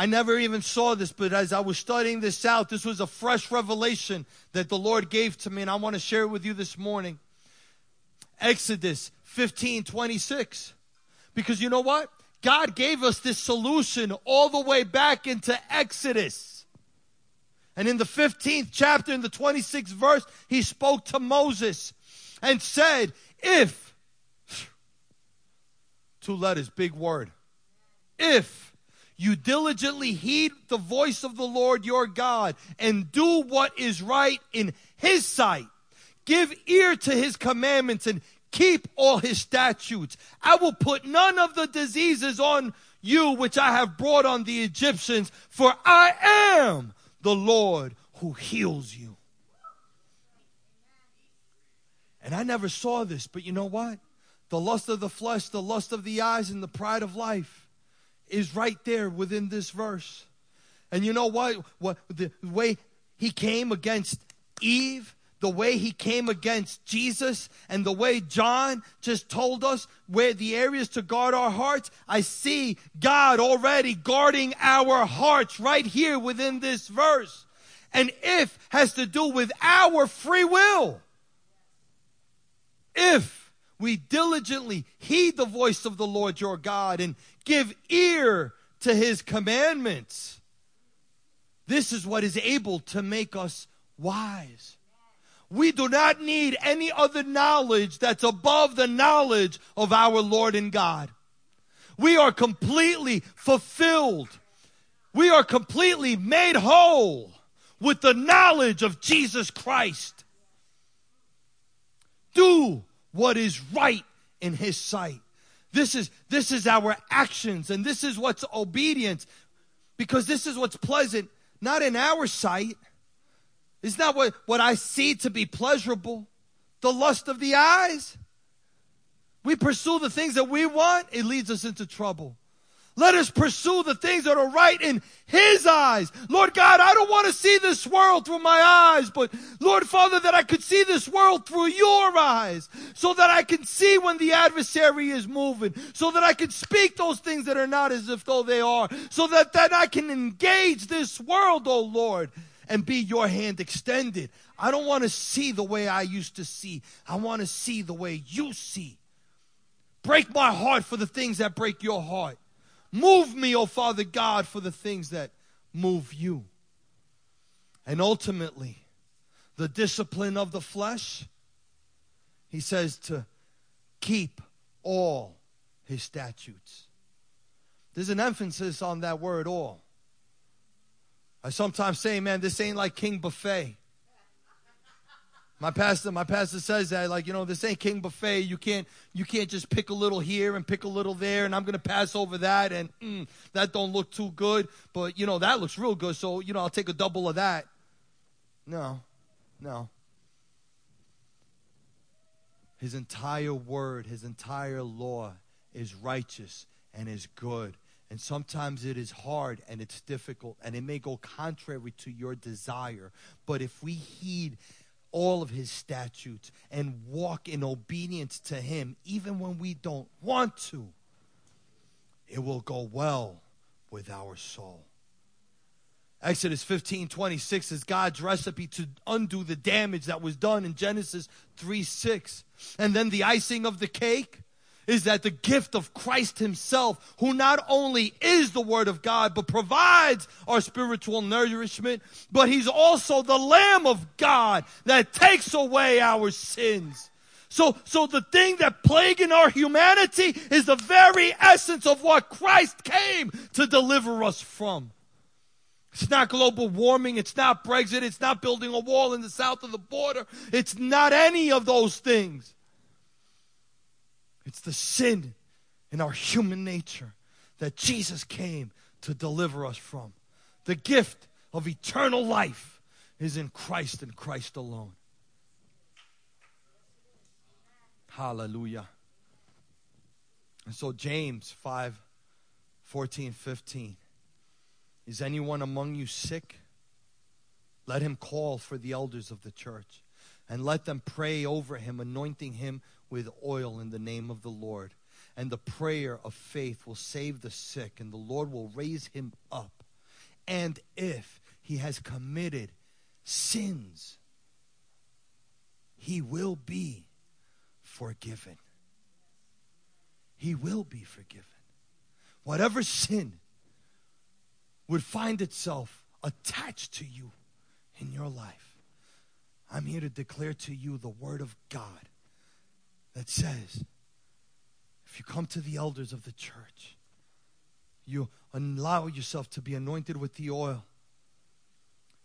I 0.00 0.06
never 0.06 0.38
even 0.38 0.62
saw 0.62 0.94
this, 0.94 1.12
but 1.12 1.34
as 1.34 1.52
I 1.52 1.60
was 1.60 1.76
studying 1.76 2.20
this 2.20 2.46
out, 2.46 2.70
this 2.70 2.86
was 2.86 3.00
a 3.00 3.06
fresh 3.06 3.50
revelation 3.50 4.24
that 4.52 4.70
the 4.70 4.78
Lord 4.78 5.10
gave 5.10 5.36
to 5.40 5.50
me, 5.50 5.60
and 5.60 5.70
I 5.70 5.74
want 5.74 5.92
to 5.92 6.00
share 6.00 6.22
it 6.22 6.28
with 6.28 6.42
you 6.42 6.54
this 6.54 6.78
morning. 6.78 7.18
Exodus 8.40 9.10
15 9.24 9.84
26. 9.84 10.72
Because 11.34 11.60
you 11.60 11.68
know 11.68 11.82
what? 11.82 12.10
God 12.40 12.74
gave 12.74 13.02
us 13.02 13.18
this 13.18 13.36
solution 13.36 14.12
all 14.24 14.48
the 14.48 14.62
way 14.62 14.84
back 14.84 15.26
into 15.26 15.54
Exodus. 15.70 16.64
And 17.76 17.86
in 17.86 17.98
the 17.98 18.04
15th 18.04 18.68
chapter, 18.72 19.12
in 19.12 19.20
the 19.20 19.28
26th 19.28 19.88
verse, 19.88 20.24
he 20.48 20.62
spoke 20.62 21.04
to 21.04 21.20
Moses 21.20 21.92
and 22.40 22.62
said, 22.62 23.12
If, 23.40 23.94
two 26.22 26.36
letters, 26.36 26.70
big 26.70 26.92
word, 26.92 27.30
if 28.18 28.69
you 29.20 29.36
diligently 29.36 30.12
heed 30.12 30.50
the 30.68 30.78
voice 30.78 31.24
of 31.24 31.36
the 31.36 31.44
Lord 31.44 31.84
your 31.84 32.06
God 32.06 32.56
and 32.78 33.12
do 33.12 33.42
what 33.42 33.78
is 33.78 34.00
right 34.00 34.40
in 34.54 34.72
his 34.96 35.26
sight, 35.26 35.66
give 36.24 36.54
ear 36.66 36.96
to 36.96 37.10
his 37.10 37.36
commandments 37.36 38.06
and 38.06 38.22
keep 38.50 38.88
all 38.96 39.18
his 39.18 39.38
statutes. 39.38 40.16
I 40.42 40.56
will 40.56 40.72
put 40.72 41.04
none 41.04 41.38
of 41.38 41.54
the 41.54 41.66
diseases 41.66 42.40
on 42.40 42.72
you 43.02 43.32
which 43.32 43.58
I 43.58 43.72
have 43.72 43.98
brought 43.98 44.24
on 44.24 44.44
the 44.44 44.62
Egyptians, 44.62 45.30
for 45.50 45.74
I 45.84 46.14
am 46.58 46.94
the 47.20 47.34
Lord 47.34 47.94
who 48.20 48.32
heals 48.32 48.96
you. 48.96 49.16
And 52.24 52.34
I 52.34 52.42
never 52.42 52.70
saw 52.70 53.04
this, 53.04 53.26
but 53.26 53.44
you 53.44 53.52
know 53.52 53.66
what? 53.66 53.98
The 54.48 54.58
lust 54.58 54.88
of 54.88 55.00
the 55.00 55.10
flesh, 55.10 55.50
the 55.50 55.60
lust 55.60 55.92
of 55.92 56.04
the 56.04 56.22
eyes, 56.22 56.48
and 56.48 56.62
the 56.62 56.68
pride 56.68 57.02
of 57.02 57.16
life 57.16 57.59
is 58.30 58.54
right 58.54 58.78
there 58.84 59.10
within 59.10 59.48
this 59.48 59.70
verse. 59.70 60.24
And 60.92 61.04
you 61.04 61.12
know 61.12 61.26
what? 61.26 61.56
What 61.78 61.98
the 62.08 62.30
way 62.42 62.76
he 63.16 63.30
came 63.30 63.72
against 63.72 64.20
Eve, 64.60 65.14
the 65.40 65.50
way 65.50 65.76
he 65.76 65.92
came 65.92 66.28
against 66.28 66.84
Jesus, 66.84 67.48
and 67.68 67.84
the 67.84 67.92
way 67.92 68.20
John 68.20 68.82
just 69.00 69.28
told 69.28 69.64
us 69.64 69.86
where 70.06 70.34
the 70.34 70.56
areas 70.56 70.88
to 70.90 71.02
guard 71.02 71.34
our 71.34 71.50
hearts, 71.50 71.90
I 72.08 72.20
see 72.22 72.76
God 72.98 73.40
already 73.40 73.94
guarding 73.94 74.54
our 74.60 75.06
hearts 75.06 75.60
right 75.60 75.86
here 75.86 76.18
within 76.18 76.60
this 76.60 76.88
verse. 76.88 77.46
And 77.92 78.12
if 78.22 78.58
has 78.70 78.94
to 78.94 79.06
do 79.06 79.28
with 79.28 79.50
our 79.60 80.06
free 80.06 80.44
will. 80.44 81.00
If 82.94 83.52
we 83.78 83.96
diligently 83.96 84.84
heed 84.98 85.36
the 85.36 85.46
voice 85.46 85.84
of 85.84 85.96
the 85.96 86.06
Lord 86.06 86.40
your 86.40 86.56
God 86.56 87.00
and 87.00 87.16
give 87.44 87.74
ear 87.88 88.52
to 88.80 88.94
his 88.94 89.22
commandments, 89.22 90.40
this 91.66 91.92
is 91.92 92.06
what 92.06 92.24
is 92.24 92.36
able 92.38 92.80
to 92.80 93.02
make 93.02 93.36
us 93.36 93.66
wise. 93.98 94.76
We 95.50 95.72
do 95.72 95.88
not 95.88 96.20
need 96.20 96.56
any 96.62 96.92
other 96.92 97.22
knowledge 97.22 97.98
that's 97.98 98.22
above 98.22 98.76
the 98.76 98.86
knowledge 98.86 99.58
of 99.76 99.92
our 99.92 100.20
Lord 100.20 100.54
and 100.54 100.70
God. 100.70 101.10
We 101.98 102.16
are 102.16 102.32
completely 102.32 103.20
fulfilled. 103.34 104.28
We 105.12 105.28
are 105.28 105.44
completely 105.44 106.16
made 106.16 106.56
whole 106.56 107.32
with 107.80 108.00
the 108.00 108.14
knowledge 108.14 108.82
of 108.82 109.00
Jesus 109.00 109.50
Christ. 109.50 110.24
Do 112.32 112.84
what 113.12 113.36
is 113.36 113.60
right 113.72 114.04
in 114.40 114.54
his 114.54 114.76
sight. 114.76 115.20
This 115.72 115.94
is, 115.94 116.10
this 116.28 116.50
is 116.50 116.66
our 116.66 116.96
actions 117.10 117.70
and 117.70 117.84
this 117.84 118.02
is 118.02 118.18
what's 118.18 118.44
obedience 118.54 119.26
because 119.96 120.26
this 120.26 120.46
is 120.46 120.56
what's 120.56 120.76
pleasant, 120.76 121.30
not 121.60 121.82
in 121.82 121.94
our 121.94 122.26
sight. 122.26 122.76
It's 123.82 123.98
not 123.98 124.16
what, 124.16 124.34
what 124.46 124.60
I 124.60 124.74
see 124.74 125.14
to 125.16 125.30
be 125.30 125.46
pleasurable. 125.46 126.26
The 126.80 126.92
lust 126.92 127.28
of 127.28 127.40
the 127.40 127.54
eyes. 127.54 128.16
We 129.44 129.56
pursue 129.56 129.98
the 129.98 130.10
things 130.10 130.34
that 130.34 130.48
we 130.48 130.66
want, 130.66 131.08
it 131.12 131.24
leads 131.24 131.50
us 131.50 131.64
into 131.64 131.86
trouble. 131.86 132.36
Let 132.96 133.14
us 133.14 133.30
pursue 133.30 133.82
the 133.82 133.94
things 133.94 134.24
that 134.24 134.36
are 134.36 134.50
right 134.50 134.80
in 134.80 135.00
His 135.24 135.66
eyes. 135.66 136.12
Lord 136.28 136.52
God, 136.52 136.80
I 136.80 136.92
don't 136.92 137.10
want 137.10 137.28
to 137.28 137.32
see 137.32 137.56
this 137.58 137.86
world 137.86 138.26
through 138.26 138.40
my 138.40 138.60
eyes, 138.60 139.10
but 139.10 139.32
Lord 139.60 139.88
Father, 139.88 140.20
that 140.20 140.34
I 140.34 140.42
could 140.42 140.62
see 140.62 140.84
this 140.84 141.08
world 141.08 141.46
through 141.46 141.68
your 141.68 142.18
eyes, 142.18 142.68
so 142.94 143.14
that 143.14 143.30
I 143.30 143.42
can 143.42 143.64
see 143.64 143.96
when 143.96 144.18
the 144.18 144.32
adversary 144.32 145.10
is 145.10 145.26
moving, 145.26 145.74
so 145.94 146.10
that 146.10 146.22
I 146.22 146.34
can 146.34 146.50
speak 146.50 146.96
those 146.96 147.20
things 147.20 147.46
that 147.46 147.56
are 147.56 147.66
not 147.66 147.92
as 147.92 148.08
if 148.08 148.24
though 148.24 148.42
they 148.42 148.60
are, 148.60 148.88
so 149.08 149.28
that 149.28 149.52
then 149.52 149.72
I 149.72 149.86
can 149.86 150.10
engage 150.10 150.88
this 150.88 151.20
world, 151.20 151.62
oh 151.66 151.80
Lord, 151.84 152.30
and 152.68 152.84
be 152.84 152.96
your 152.96 153.28
hand 153.28 153.60
extended. 153.60 154.30
I 154.58 154.70
don't 154.70 154.86
want 154.86 155.04
to 155.04 155.08
see 155.08 155.52
the 155.52 155.64
way 155.64 155.88
I 155.88 156.02
used 156.02 156.36
to 156.36 156.44
see. 156.44 156.82
I 157.08 157.16
want 157.16 157.40
to 157.40 157.46
see 157.46 157.82
the 157.82 157.94
way 157.94 158.22
you 158.26 158.52
see. 158.52 158.98
Break 160.02 160.34
my 160.34 160.52
heart 160.52 160.84
for 160.84 160.96
the 160.96 161.06
things 161.06 161.38
that 161.38 161.54
break 161.54 161.82
your 161.82 162.02
heart. 162.02 162.36
Move 162.92 163.34
me, 163.34 163.54
O 163.54 163.66
Father 163.66 164.04
God, 164.04 164.46
for 164.46 164.60
the 164.60 164.72
things 164.72 165.10
that 165.10 165.30
move 165.72 166.12
you. 166.12 166.44
And 167.86 168.00
ultimately, 168.00 168.84
the 169.56 169.68
discipline 169.68 170.36
of 170.36 170.52
the 170.52 170.60
flesh, 170.60 171.26
he 172.48 172.60
says 172.60 172.96
to 172.98 173.26
keep 174.00 174.40
all 174.82 175.36
his 175.84 176.02
statutes. 176.02 176.86
There's 177.94 178.08
an 178.08 178.20
emphasis 178.20 178.82
on 178.82 179.00
that 179.00 179.20
word 179.20 179.46
all. 179.46 179.82
I 181.42 181.50
sometimes 181.50 181.98
say, 181.98 182.20
man, 182.20 182.40
this 182.40 182.60
ain't 182.60 182.76
like 182.76 182.94
King 182.94 183.18
Buffet. 183.18 183.76
My 185.62 185.70
pastor, 185.70 186.10
my 186.10 186.24
pastor 186.24 186.58
says 186.58 186.88
that, 186.88 187.10
like, 187.10 187.26
you 187.26 187.34
know, 187.34 187.44
this 187.44 187.62
ain't 187.64 187.78
king 187.78 188.00
buffet. 188.00 188.40
You 188.40 188.56
can't, 188.56 188.88
you 189.12 189.26
can't 189.26 189.48
just 189.48 189.68
pick 189.68 189.90
a 189.90 189.94
little 189.94 190.18
here 190.18 190.56
and 190.56 190.66
pick 190.66 190.84
a 190.84 190.88
little 190.88 191.12
there, 191.12 191.44
and 191.44 191.54
I'm 191.54 191.64
gonna 191.64 191.78
pass 191.78 192.16
over 192.16 192.38
that, 192.38 192.72
and 192.72 192.88
mm, 193.00 193.28
that 193.52 193.70
don't 193.74 193.92
look 193.92 194.10
too 194.10 194.30
good, 194.30 194.68
but 194.94 195.18
you 195.18 195.26
know 195.26 195.38
that 195.38 195.60
looks 195.60 195.76
real 195.76 195.94
good, 195.94 196.16
so 196.16 196.40
you 196.40 196.54
know 196.54 196.60
I'll 196.60 196.70
take 196.70 196.88
a 196.88 196.94
double 196.94 197.28
of 197.28 197.34
that. 197.34 197.66
No, 198.66 199.00
no. 199.60 199.90
His 202.78 202.94
entire 202.94 203.52
word, 203.52 204.06
his 204.06 204.24
entire 204.24 204.82
law 204.82 205.34
is 205.74 205.94
righteous 205.94 206.64
and 206.94 207.06
is 207.06 207.26
good. 207.36 207.76
And 208.10 208.20
sometimes 208.20 208.84
it 208.84 208.96
is 208.96 209.12
hard 209.12 209.62
and 209.68 209.80
it's 209.80 210.00
difficult 210.00 210.56
and 210.64 210.74
it 210.74 210.82
may 210.82 210.98
go 210.98 211.16
contrary 211.16 211.92
to 211.98 212.10
your 212.10 212.34
desire. 212.34 213.12
But 213.46 213.62
if 213.62 213.82
we 213.82 213.92
heed 213.92 214.56
all 215.12 215.42
of 215.42 215.50
his 215.50 215.70
statutes 215.70 216.52
and 216.70 217.02
walk 217.08 217.48
in 217.48 217.64
obedience 217.64 218.38
to 218.40 218.56
him, 218.56 218.96
even 219.04 219.38
when 219.38 219.58
we 219.58 219.74
don't 219.74 220.08
want 220.20 220.56
to, 220.56 220.88
it 222.28 222.42
will 222.42 222.60
go 222.60 222.88
well 222.92 223.42
with 223.90 224.10
our 224.10 224.36
soul. 224.36 224.84
Exodus 226.22 226.62
15 226.62 227.08
26 227.08 227.72
is 227.72 227.84
God's 227.84 228.20
recipe 228.20 228.66
to 228.68 228.88
undo 229.06 229.42
the 229.42 229.56
damage 229.56 230.04
that 230.04 230.20
was 230.20 230.36
done 230.36 230.64
in 230.64 230.74
Genesis 230.74 231.28
3 231.56 231.82
6. 231.82 232.44
And 232.78 232.94
then 232.94 233.08
the 233.08 233.24
icing 233.24 233.64
of 233.64 233.78
the 233.78 233.86
cake 233.86 234.40
is 234.90 235.04
that 235.04 235.22
the 235.22 235.30
gift 235.30 235.76
of 235.76 235.94
Christ 235.94 236.40
Himself, 236.40 237.14
who 237.20 237.32
not 237.32 237.64
only 237.68 238.12
is 238.20 238.50
the 238.50 238.60
Word 238.60 238.88
of 238.88 239.02
God, 239.02 239.34
but 239.34 239.46
provides 239.46 240.26
our 240.48 240.60
spiritual 240.60 241.22
nourishment, 241.22 242.02
but 242.32 242.48
He's 242.48 242.66
also 242.66 243.22
the 243.22 243.38
Lamb 243.38 243.86
of 243.86 244.16
God 244.16 244.64
that 244.86 245.12
takes 245.12 245.54
away 245.54 246.00
our 246.00 246.32
sins. 246.32 247.10
So, 247.48 247.76
so 247.84 248.08
the 248.08 248.22
thing 248.32 248.56
that 248.56 248.82
plaguing 248.82 249.30
our 249.30 249.48
humanity 249.48 250.36
is 250.50 250.66
the 250.66 250.76
very 250.76 251.34
essence 251.38 251.86
of 251.86 252.02
what 252.02 252.28
Christ 252.28 252.82
came 252.82 253.30
to 253.52 253.68
deliver 253.68 254.24
us 254.24 254.40
from. 254.40 254.90
It's 255.92 256.10
not 256.10 256.28
global 256.28 256.68
warming. 256.68 257.16
It's 257.16 257.36
not 257.36 257.64
Brexit. 257.64 258.02
It's 258.02 258.20
not 258.20 258.42
building 258.42 258.74
a 258.74 258.80
wall 258.80 259.14
in 259.14 259.20
the 259.20 259.30
south 259.30 259.62
of 259.62 259.70
the 259.70 259.78
border. 259.78 260.26
It's 260.52 260.76
not 260.76 261.12
any 261.12 261.52
of 261.52 261.64
those 261.64 261.98
things. 261.98 262.54
It's 264.44 264.60
the 264.60 264.72
sin 264.72 265.34
in 265.92 266.00
our 266.00 266.12
human 266.12 266.64
nature 266.64 267.12
that 267.58 267.76
Jesus 267.76 268.24
came 268.24 268.70
to 269.02 269.14
deliver 269.14 269.66
us 269.66 269.76
from. 269.76 270.12
The 270.64 270.74
gift 270.74 271.26
of 271.52 271.66
eternal 271.66 272.24
life 272.24 272.80
is 273.18 273.36
in 273.36 273.48
Christ 273.48 274.02
and 274.02 274.14
Christ 274.14 274.56
alone. 274.56 274.92
Hallelujah. 278.08 278.88
And 280.66 280.74
so, 280.74 280.92
James 280.92 281.54
5 281.62 282.00
14, 282.84 283.32
15. 283.32 283.96
Is 285.06 285.22
anyone 285.22 285.62
among 285.62 285.94
you 285.94 286.06
sick? 286.06 286.56
Let 287.86 288.02
him 288.02 288.16
call 288.16 288.58
for 288.58 288.78
the 288.78 288.92
elders 288.92 289.30
of 289.30 289.42
the 289.42 289.52
church 289.52 290.02
and 290.48 290.64
let 290.64 290.84
them 290.84 291.00
pray 291.04 291.46
over 291.46 291.76
him, 291.76 292.00
anointing 292.00 292.54
him 292.54 292.82
with 293.10 293.28
oil 293.44 293.80
in 293.80 293.90
the 293.90 293.98
name 293.98 294.30
of 294.30 294.42
the 294.42 294.48
Lord. 294.48 294.94
and 295.36 295.50
the 295.50 295.58
prayer 295.58 296.18
of 296.22 296.34
faith 296.34 296.86
will 296.86 296.94
save 296.94 297.40
the 297.40 297.50
sick, 297.50 297.98
and 297.98 298.12
the 298.12 298.16
Lord 298.16 298.52
will 298.52 298.70
raise 298.74 299.06
him 299.14 299.32
up. 299.50 299.84
And 300.46 300.78
if 300.96 301.40
he 301.62 301.78
has 301.78 301.98
committed 301.98 302.72
sins, 303.24 304.18
he 305.96 306.20
will 306.20 306.56
be 306.56 307.06
forgiven. 307.82 308.58
He 310.36 310.54
will 310.54 310.84
be 310.84 311.04
forgiven. 311.04 311.44
Whatever 312.42 312.82
sin 312.82 313.38
would 314.88 315.04
find 315.04 315.40
itself 315.40 316.02
attached 316.22 316.92
to 316.94 317.04
you 317.04 317.32
in 317.98 318.12
your 318.12 318.28
life, 318.28 318.76
I'm 319.70 319.86
here 319.86 320.00
to 320.00 320.08
declare 320.08 320.54
to 320.54 320.74
you 320.74 320.98
the 320.98 321.08
word 321.08 321.40
of 321.40 321.54
God 321.68 322.08
that 323.20 323.28
says, 323.28 323.84
if 325.04 325.18
you 325.18 325.24
come 325.26 325.44
to 325.44 325.60
the 325.60 325.76
elders 325.76 326.10
of 326.14 326.24
the 326.24 326.32
church, 326.32 326.96
you 328.06 328.30
allow 328.54 329.08
yourself 329.08 329.50
to 329.50 329.60
be 329.60 329.74
anointed 329.74 330.16
with 330.16 330.36
the 330.36 330.48
oil, 330.50 330.86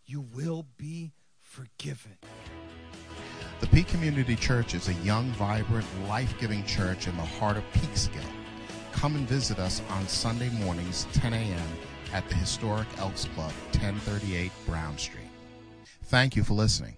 you 0.06 0.22
will 0.22 0.66
be 0.78 1.12
forgiven. 1.42 2.18
The 3.60 3.68
Peak 3.68 3.90
Community 3.90 4.38
Church 4.38 4.74
is 4.74 4.88
a 4.88 4.94
young, 4.94 5.32
vibrant, 5.32 5.86
life 6.08 6.34
giving 6.40 6.64
church 6.64 7.08
in 7.08 7.18
the 7.18 7.24
heart 7.24 7.58
of 7.58 7.64
Peekskill. 7.74 8.24
Come 8.94 9.18
and 9.18 9.28
visit 9.28 9.60
us 9.60 9.82
on 9.90 10.08
Sunday 10.08 10.50
mornings, 10.50 11.08
10 11.12 11.34
a.m., 11.34 11.68
at 12.14 12.26
the 12.30 12.36
historic 12.36 12.88
Elks 13.00 13.26
Club, 13.36 13.52
1038 13.74 14.50
Brown 14.66 14.98
Street. 14.98 15.28
Thank 16.06 16.38
you 16.38 16.44
for 16.46 16.54
listening. 16.54 16.96